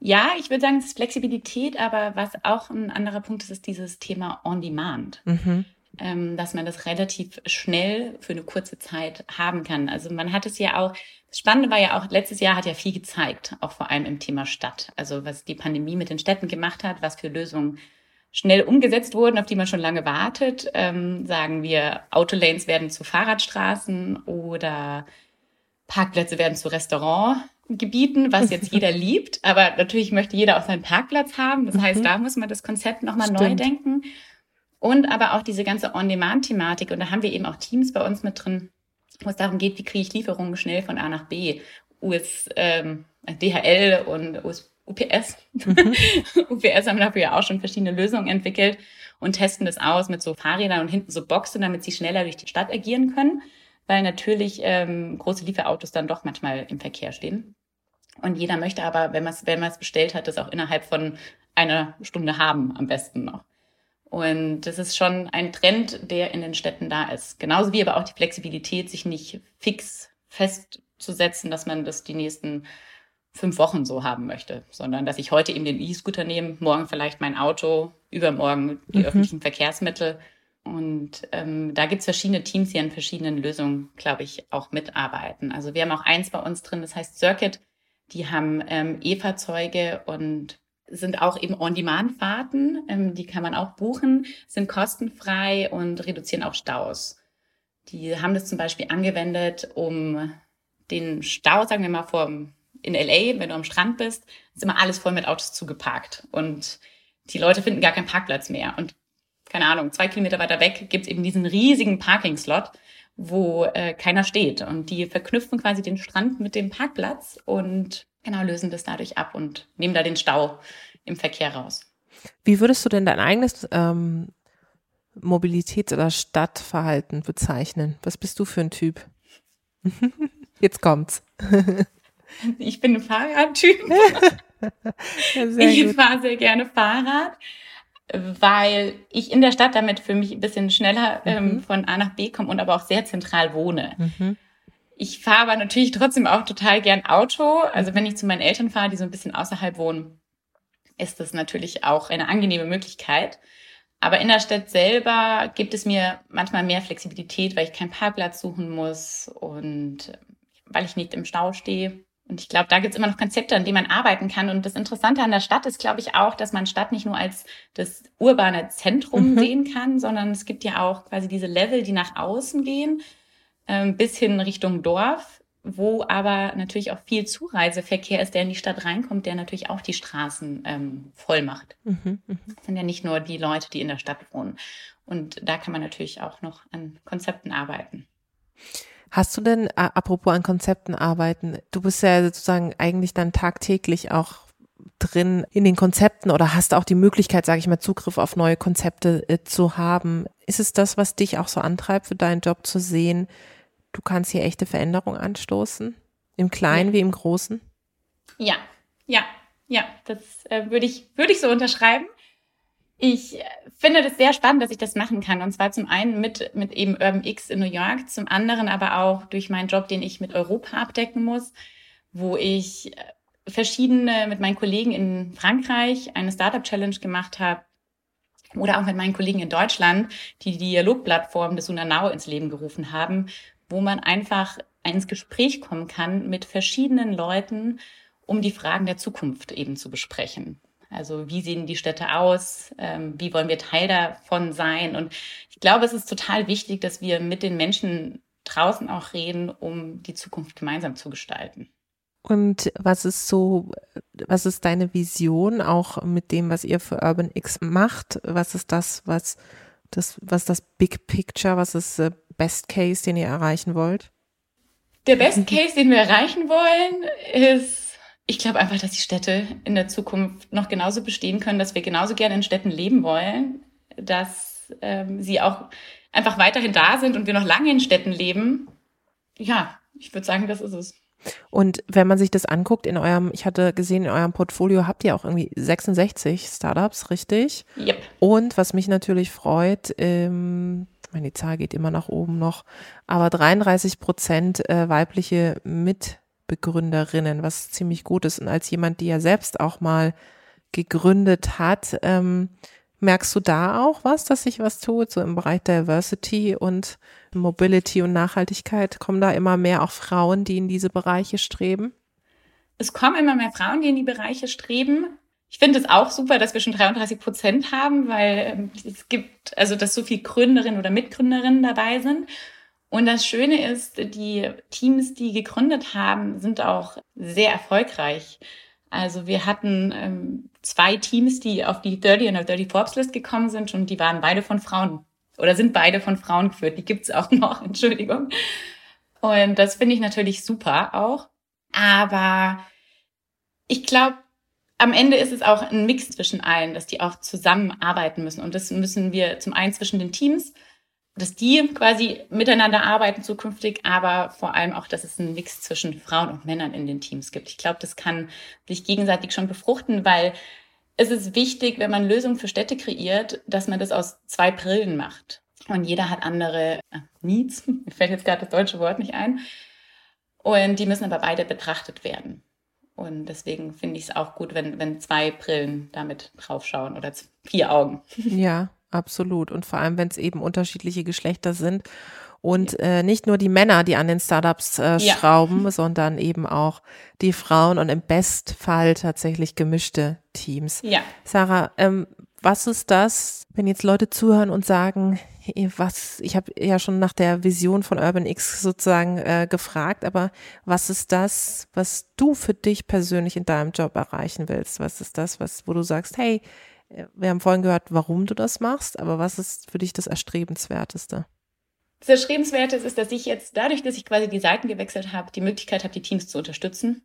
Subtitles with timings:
[0.00, 3.66] Ja, ich würde sagen, es ist Flexibilität, aber was auch ein anderer Punkt ist, ist
[3.66, 5.22] dieses Thema On-Demand.
[5.24, 5.64] Mhm.
[5.98, 9.88] Ähm, dass man das relativ schnell für eine kurze Zeit haben kann.
[9.88, 10.94] Also man hat es ja auch,
[11.28, 14.18] das Spannende war ja auch, letztes Jahr hat ja viel gezeigt, auch vor allem im
[14.18, 14.92] Thema Stadt.
[14.96, 17.78] Also was die Pandemie mit den Städten gemacht hat, was für Lösungen
[18.32, 20.70] schnell umgesetzt wurden, auf die man schon lange wartet.
[20.74, 25.06] Ähm, sagen wir, Autolanes werden zu Fahrradstraßen oder
[25.88, 29.40] Parkplätze werden zu Restaurantgebieten, was jetzt jeder liebt.
[29.42, 31.66] Aber natürlich möchte jeder auch seinen Parkplatz haben.
[31.66, 32.04] Das heißt, mhm.
[32.04, 34.02] da muss man das Konzept nochmal neu denken.
[34.78, 36.90] Und aber auch diese ganze On-Demand-Thematik.
[36.90, 38.70] Und da haben wir eben auch Teams bei uns mit drin,
[39.20, 41.60] wo es darum geht, wie kriege ich Lieferungen schnell von A nach B.
[42.00, 45.36] US, ähm, DHL und US, UPS.
[45.52, 45.94] Mhm.
[46.50, 48.78] UPS haben dafür ja auch schon verschiedene Lösungen entwickelt
[49.20, 52.36] und testen das aus mit so Fahrrädern und hinten so Boxen, damit sie schneller durch
[52.36, 53.42] die Stadt agieren können,
[53.86, 57.54] weil natürlich ähm, große Lieferautos dann doch manchmal im Verkehr stehen.
[58.22, 61.16] Und jeder möchte aber, wenn man es wenn bestellt hat, das auch innerhalb von
[61.54, 63.44] einer Stunde haben, am besten noch.
[64.04, 67.38] Und das ist schon ein Trend, der in den Städten da ist.
[67.38, 72.64] Genauso wie aber auch die Flexibilität, sich nicht fix festzusetzen, dass man das die nächsten
[73.32, 77.20] fünf Wochen so haben möchte, sondern dass ich heute eben den E-Scooter nehme, morgen vielleicht
[77.20, 79.04] mein Auto, übermorgen die mhm.
[79.04, 80.18] öffentlichen Verkehrsmittel.
[80.64, 85.52] Und ähm, da gibt es verschiedene Teams, die an verschiedenen Lösungen, glaube ich, auch mitarbeiten.
[85.52, 87.60] Also wir haben auch eins bei uns drin, das heißt Circuit.
[88.12, 92.84] Die haben ähm, E-Fahrzeuge und sind auch eben On-Demand-Fahrten.
[92.88, 97.16] Ähm, die kann man auch buchen, sind kostenfrei und reduzieren auch Staus.
[97.88, 100.32] Die haben das zum Beispiel angewendet, um
[100.90, 104.80] den Stau, sagen wir mal, vom, in LA, wenn du am Strand bist, ist immer
[104.80, 106.26] alles voll mit Autos zugeparkt.
[106.30, 106.78] Und
[107.26, 108.74] die Leute finden gar keinen Parkplatz mehr.
[108.76, 108.94] Und
[109.44, 112.70] keine Ahnung, zwei Kilometer weiter weg gibt es eben diesen riesigen Parking-Slot,
[113.16, 114.62] wo äh, keiner steht.
[114.62, 119.34] Und die verknüpfen quasi den Strand mit dem Parkplatz und genau lösen das dadurch ab
[119.34, 120.58] und nehmen da den Stau
[121.04, 121.80] im Verkehr raus.
[122.44, 124.28] Wie würdest du denn dein eigenes ähm,
[125.14, 127.98] Mobilitäts- oder Stadtverhalten bezeichnen?
[128.02, 129.00] Was bist du für ein Typ?
[130.60, 131.22] Jetzt kommt's.
[132.58, 133.80] ich bin ein Fahrradtyp.
[135.58, 137.32] ich fahre sehr gerne Fahrrad,
[138.12, 141.60] weil ich in der Stadt damit für mich ein bisschen schneller ähm, mhm.
[141.60, 143.94] von A nach B komme und aber auch sehr zentral wohne.
[143.98, 144.36] Mhm.
[144.96, 147.60] Ich fahre aber natürlich trotzdem auch total gern Auto.
[147.72, 150.20] Also wenn ich zu meinen Eltern fahre, die so ein bisschen außerhalb wohnen,
[150.98, 153.38] ist das natürlich auch eine angenehme Möglichkeit.
[154.00, 158.40] Aber in der Stadt selber gibt es mir manchmal mehr Flexibilität, weil ich keinen Parkplatz
[158.40, 160.12] suchen muss und
[160.66, 162.04] weil ich nicht im Stau stehe.
[162.30, 164.48] Und ich glaube, da gibt es immer noch Konzepte, an denen man arbeiten kann.
[164.48, 167.16] Und das Interessante an der Stadt ist, glaube ich, auch, dass man Stadt nicht nur
[167.16, 169.38] als das urbane Zentrum mhm.
[169.38, 173.02] sehen kann, sondern es gibt ja auch quasi diese Level, die nach außen gehen
[173.66, 178.54] ähm, bis hin Richtung Dorf, wo aber natürlich auch viel Zureiseverkehr ist, der in die
[178.54, 181.76] Stadt reinkommt, der natürlich auch die Straßen ähm, voll macht.
[181.82, 182.36] Mhm, mh.
[182.54, 184.56] Das sind ja nicht nur die Leute, die in der Stadt wohnen.
[185.04, 188.06] Und da kann man natürlich auch noch an Konzepten arbeiten.
[189.10, 194.46] Hast du denn, apropos an Konzepten arbeiten, du bist ja sozusagen eigentlich dann tagtäglich auch
[194.98, 198.56] drin in den Konzepten oder hast auch die Möglichkeit, sage ich mal, Zugriff auf neue
[198.56, 200.26] Konzepte äh, zu haben.
[200.46, 203.26] Ist es das, was dich auch so antreibt, für deinen Job zu sehen,
[203.92, 205.96] du kannst hier echte Veränderung anstoßen?
[206.36, 206.92] Im Kleinen ja.
[206.94, 207.60] wie im Großen?
[208.38, 208.54] Ja,
[209.06, 209.24] ja,
[209.66, 212.06] ja, das äh, würde ich, würde ich so unterschreiben.
[213.02, 213.38] Ich
[213.76, 215.40] finde das sehr spannend, dass ich das machen kann.
[215.40, 218.98] Und zwar zum einen mit, mit eben Urban X in New York, zum anderen aber
[218.98, 221.54] auch durch meinen Job, den ich mit Europa abdecken muss,
[222.12, 223.00] wo ich äh,
[223.48, 227.62] verschiedene mit meinen Kollegen in Frankreich eine Startup Challenge gemacht habe
[228.54, 232.92] oder auch mit meinen Kollegen in Deutschland, die die Dialogplattform des Sunanao ins Leben gerufen
[232.92, 233.26] haben,
[233.70, 237.80] wo man einfach ins Gespräch kommen kann mit verschiedenen Leuten,
[238.26, 240.60] um die Fragen der Zukunft eben zu besprechen.
[240.90, 242.74] Also wie sehen die Städte aus?
[242.76, 244.96] Ähm, wie wollen wir Teil davon sein?
[244.96, 245.12] Und
[245.48, 250.02] ich glaube, es ist total wichtig, dass wir mit den Menschen draußen auch reden, um
[250.02, 251.68] die Zukunft gemeinsam zu gestalten.
[252.22, 253.70] Und was ist so,
[254.26, 258.20] was ist deine Vision auch mit dem, was ihr für Urban X macht?
[258.24, 259.36] Was ist das, was
[259.90, 264.12] das, was das Big Picture, was ist äh, Best Case, den ihr erreichen wollt?
[265.06, 267.89] Der Best Case, den wir erreichen wollen, ist,
[268.30, 271.82] ich glaube einfach, dass die Städte in der Zukunft noch genauso bestehen können, dass wir
[271.82, 273.64] genauso gerne in Städten leben wollen,
[273.96, 275.68] dass ähm, sie auch
[276.12, 278.68] einfach weiterhin da sind und wir noch lange in Städten leben.
[279.36, 280.94] Ja, ich würde sagen, das ist es.
[281.50, 285.02] Und wenn man sich das anguckt in eurem, ich hatte gesehen, in eurem Portfolio habt
[285.02, 287.64] ihr auch irgendwie 66 Startups, richtig?
[287.76, 287.98] Yep.
[288.20, 292.64] Und was mich natürlich freut, ähm, ich meine, die Zahl geht immer nach oben noch,
[293.08, 295.60] aber 33 Prozent äh, weibliche
[296.50, 298.40] Mitbegründerinnen, was ziemlich gut ist.
[298.40, 300.14] Und als jemand, die ja selbst auch mal
[300.72, 302.48] gegründet hat, ähm,
[302.98, 306.98] merkst du da auch was, dass sich was tut, so im Bereich Diversity und
[307.34, 308.98] Mobility und Nachhaltigkeit?
[308.98, 311.92] Kommen da immer mehr auch Frauen, die in diese Bereiche streben?
[312.78, 315.06] Es kommen immer mehr Frauen, die in die Bereiche streben.
[315.48, 319.56] Ich finde es auch super, dass wir schon 33 Prozent haben, weil ähm, es gibt,
[319.58, 322.28] also dass so viele Gründerinnen oder Mitgründerinnen dabei sind.
[322.90, 328.40] Und das Schöne ist, die Teams, die gegründet haben, sind auch sehr erfolgreich.
[328.90, 333.48] Also wir hatten ähm, zwei Teams, die auf die 30 und 30 Forbes List gekommen
[333.48, 335.04] sind und die waren beide von Frauen
[335.38, 336.76] oder sind beide von Frauen geführt.
[336.76, 338.28] Die gibt's auch noch, Entschuldigung.
[339.20, 341.28] Und das finde ich natürlich super auch.
[341.72, 342.58] Aber
[343.68, 344.16] ich glaube,
[344.78, 348.42] am Ende ist es auch ein Mix zwischen allen, dass die auch zusammenarbeiten müssen.
[348.42, 350.52] Und das müssen wir zum einen zwischen den Teams,
[351.16, 356.00] dass die quasi miteinander arbeiten zukünftig, aber vor allem auch, dass es einen Mix zwischen
[356.00, 357.48] Frauen und Männern in den Teams gibt.
[357.48, 358.28] Ich glaube, das kann
[358.66, 360.32] sich gegenseitig schon befruchten, weil
[360.96, 364.96] es ist wichtig, wenn man Lösungen für Städte kreiert, dass man das aus zwei Brillen
[364.96, 365.42] macht.
[365.68, 367.66] Und jeder hat andere äh, Needs.
[367.66, 369.40] Mir fällt jetzt gerade das deutsche Wort nicht ein.
[370.38, 372.42] Und die müssen aber beide betrachtet werden.
[372.96, 377.12] Und deswegen finde ich es auch gut, wenn, wenn zwei Brillen damit draufschauen oder
[377.44, 378.02] vier Augen.
[378.16, 379.50] Ja, absolut.
[379.50, 381.88] Und vor allem, wenn es eben unterschiedliche Geschlechter sind
[382.42, 385.14] und äh, nicht nur die Männer, die an den Startups äh, ja.
[385.14, 386.82] schrauben, sondern eben auch
[387.20, 390.80] die Frauen und im Bestfall tatsächlich gemischte Teams.
[390.82, 391.00] Ja.
[391.24, 392.06] Sarah, ähm,
[392.42, 395.18] was ist das, wenn jetzt Leute zuhören und sagen,
[395.76, 400.30] was, ich habe ja schon nach der Vision von Urban X sozusagen äh, gefragt, aber
[400.64, 404.80] was ist das, was du für dich persönlich in deinem Job erreichen willst?
[404.80, 406.42] Was ist das, was, wo du sagst, hey,
[406.90, 411.26] wir haben vorhin gehört, warum du das machst, aber was ist für dich das Erstrebenswerteste?
[412.00, 415.42] Das Erstrebenswerte ist, dass ich jetzt dadurch, dass ich quasi die Seiten gewechselt habe, die
[415.42, 417.02] Möglichkeit habe, die Teams zu unterstützen,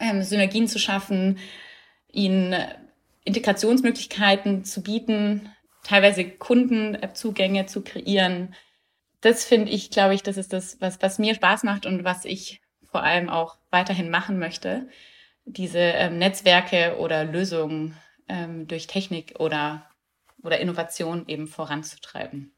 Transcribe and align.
ähm, 0.00 0.22
Synergien 0.22 0.68
zu 0.68 0.78
schaffen, 0.78 1.38
ihnen 2.12 2.54
Integrationsmöglichkeiten 3.24 4.64
zu 4.64 4.82
bieten, 4.82 5.50
teilweise 5.82 6.24
Kundenzugänge 6.24 7.66
zu 7.66 7.82
kreieren. 7.82 8.54
Das 9.20 9.44
finde 9.44 9.72
ich, 9.72 9.90
glaube 9.90 10.14
ich, 10.14 10.22
das 10.22 10.36
ist 10.36 10.52
das, 10.52 10.80
was, 10.80 11.02
was 11.02 11.18
mir 11.18 11.34
Spaß 11.34 11.64
macht 11.64 11.84
und 11.84 12.04
was 12.04 12.24
ich 12.24 12.60
vor 12.90 13.02
allem 13.02 13.28
auch 13.28 13.56
weiterhin 13.70 14.10
machen 14.10 14.38
möchte. 14.38 14.88
Diese 15.44 15.78
ähm, 15.78 16.18
Netzwerke 16.18 16.96
oder 16.98 17.24
Lösungen 17.24 17.98
ähm, 18.28 18.66
durch 18.66 18.86
Technik 18.86 19.34
oder, 19.38 19.88
oder 20.42 20.60
Innovation 20.60 21.24
eben 21.26 21.46
voranzutreiben. 21.46 22.54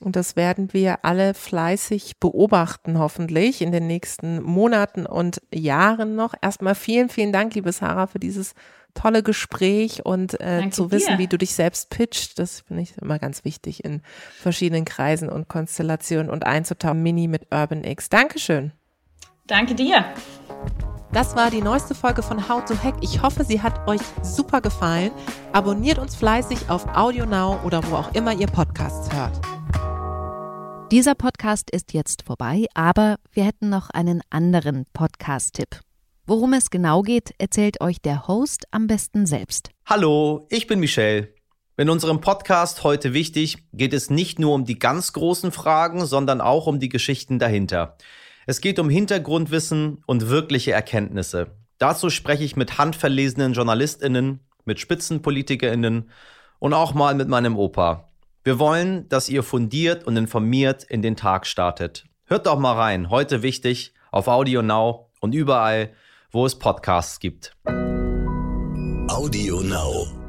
Und 0.00 0.14
das 0.14 0.36
werden 0.36 0.72
wir 0.72 1.04
alle 1.04 1.34
fleißig 1.34 2.18
beobachten, 2.18 2.98
hoffentlich 2.98 3.62
in 3.62 3.72
den 3.72 3.86
nächsten 3.86 4.42
Monaten 4.42 5.06
und 5.06 5.40
Jahren 5.52 6.14
noch. 6.14 6.34
Erstmal 6.40 6.74
vielen, 6.74 7.08
vielen 7.08 7.32
Dank, 7.32 7.54
liebe 7.54 7.72
Sarah, 7.72 8.06
für 8.06 8.18
dieses 8.18 8.54
tolle 8.94 9.22
Gespräch 9.22 10.04
und 10.04 10.40
äh, 10.40 10.70
zu 10.70 10.90
wissen, 10.90 11.12
dir. 11.12 11.18
wie 11.18 11.26
du 11.26 11.38
dich 11.38 11.54
selbst 11.54 11.90
pitcht. 11.90 12.38
Das 12.38 12.60
finde 12.60 12.82
ich 12.82 12.96
immer 12.98 13.18
ganz 13.18 13.44
wichtig 13.44 13.84
in 13.84 14.02
verschiedenen 14.38 14.84
Kreisen 14.84 15.28
und 15.28 15.48
Konstellationen 15.48 16.30
und 16.30 16.44
einzutauchen. 16.44 17.02
Mini 17.02 17.28
mit 17.28 17.52
Urban 17.52 17.84
X. 17.84 18.08
Dankeschön. 18.08 18.72
Danke 19.46 19.74
dir. 19.74 20.04
Das 21.16 21.34
war 21.34 21.50
die 21.50 21.62
neueste 21.62 21.94
Folge 21.94 22.22
von 22.22 22.46
How 22.46 22.62
to 22.66 22.74
Hack. 22.74 22.96
Ich 23.00 23.22
hoffe, 23.22 23.42
sie 23.42 23.62
hat 23.62 23.88
euch 23.88 24.02
super 24.22 24.60
gefallen. 24.60 25.12
Abonniert 25.54 25.98
uns 25.98 26.14
fleißig 26.14 26.68
auf 26.68 26.86
Audio 26.94 27.24
Now 27.24 27.58
oder 27.64 27.82
wo 27.90 27.96
auch 27.96 28.14
immer 28.14 28.34
ihr 28.34 28.48
Podcasts 28.48 29.10
hört. 29.14 29.40
Dieser 30.92 31.14
Podcast 31.14 31.70
ist 31.70 31.94
jetzt 31.94 32.24
vorbei, 32.24 32.66
aber 32.74 33.16
wir 33.32 33.44
hätten 33.44 33.70
noch 33.70 33.88
einen 33.88 34.20
anderen 34.28 34.84
Podcast-Tipp. 34.92 35.80
Worum 36.26 36.52
es 36.52 36.68
genau 36.68 37.00
geht, 37.00 37.30
erzählt 37.38 37.80
euch 37.80 38.02
der 38.02 38.28
Host 38.28 38.66
am 38.70 38.86
besten 38.86 39.24
selbst. 39.24 39.70
Hallo, 39.86 40.46
ich 40.50 40.66
bin 40.66 40.80
Michelle. 40.80 41.32
In 41.78 41.88
unserem 41.88 42.20
Podcast 42.20 42.84
heute 42.84 43.14
wichtig 43.14 43.56
geht 43.72 43.94
es 43.94 44.10
nicht 44.10 44.38
nur 44.38 44.52
um 44.52 44.66
die 44.66 44.78
ganz 44.78 45.14
großen 45.14 45.50
Fragen, 45.50 46.04
sondern 46.04 46.42
auch 46.42 46.66
um 46.66 46.78
die 46.78 46.90
Geschichten 46.90 47.38
dahinter. 47.38 47.96
Es 48.48 48.60
geht 48.60 48.78
um 48.78 48.88
Hintergrundwissen 48.88 50.04
und 50.06 50.28
wirkliche 50.30 50.70
Erkenntnisse. 50.70 51.48
Dazu 51.78 52.10
spreche 52.10 52.44
ich 52.44 52.54
mit 52.54 52.78
handverlesenen 52.78 53.54
Journalistinnen, 53.54 54.38
mit 54.64 54.78
Spitzenpolitikerinnen 54.78 56.10
und 56.60 56.72
auch 56.72 56.94
mal 56.94 57.16
mit 57.16 57.28
meinem 57.28 57.56
Opa. 57.56 58.12
Wir 58.44 58.60
wollen, 58.60 59.08
dass 59.08 59.28
ihr 59.28 59.42
fundiert 59.42 60.04
und 60.04 60.16
informiert 60.16 60.84
in 60.84 61.02
den 61.02 61.16
Tag 61.16 61.46
startet. 61.46 62.06
Hört 62.24 62.46
doch 62.46 62.58
mal 62.58 62.74
rein, 62.74 63.10
heute 63.10 63.42
wichtig, 63.42 63.92
auf 64.12 64.28
Audio 64.28 64.62
Now 64.62 65.10
und 65.20 65.34
überall, 65.34 65.90
wo 66.30 66.46
es 66.46 66.56
Podcasts 66.56 67.18
gibt. 67.18 67.52
Audio 69.08 69.60
Now. 69.60 70.25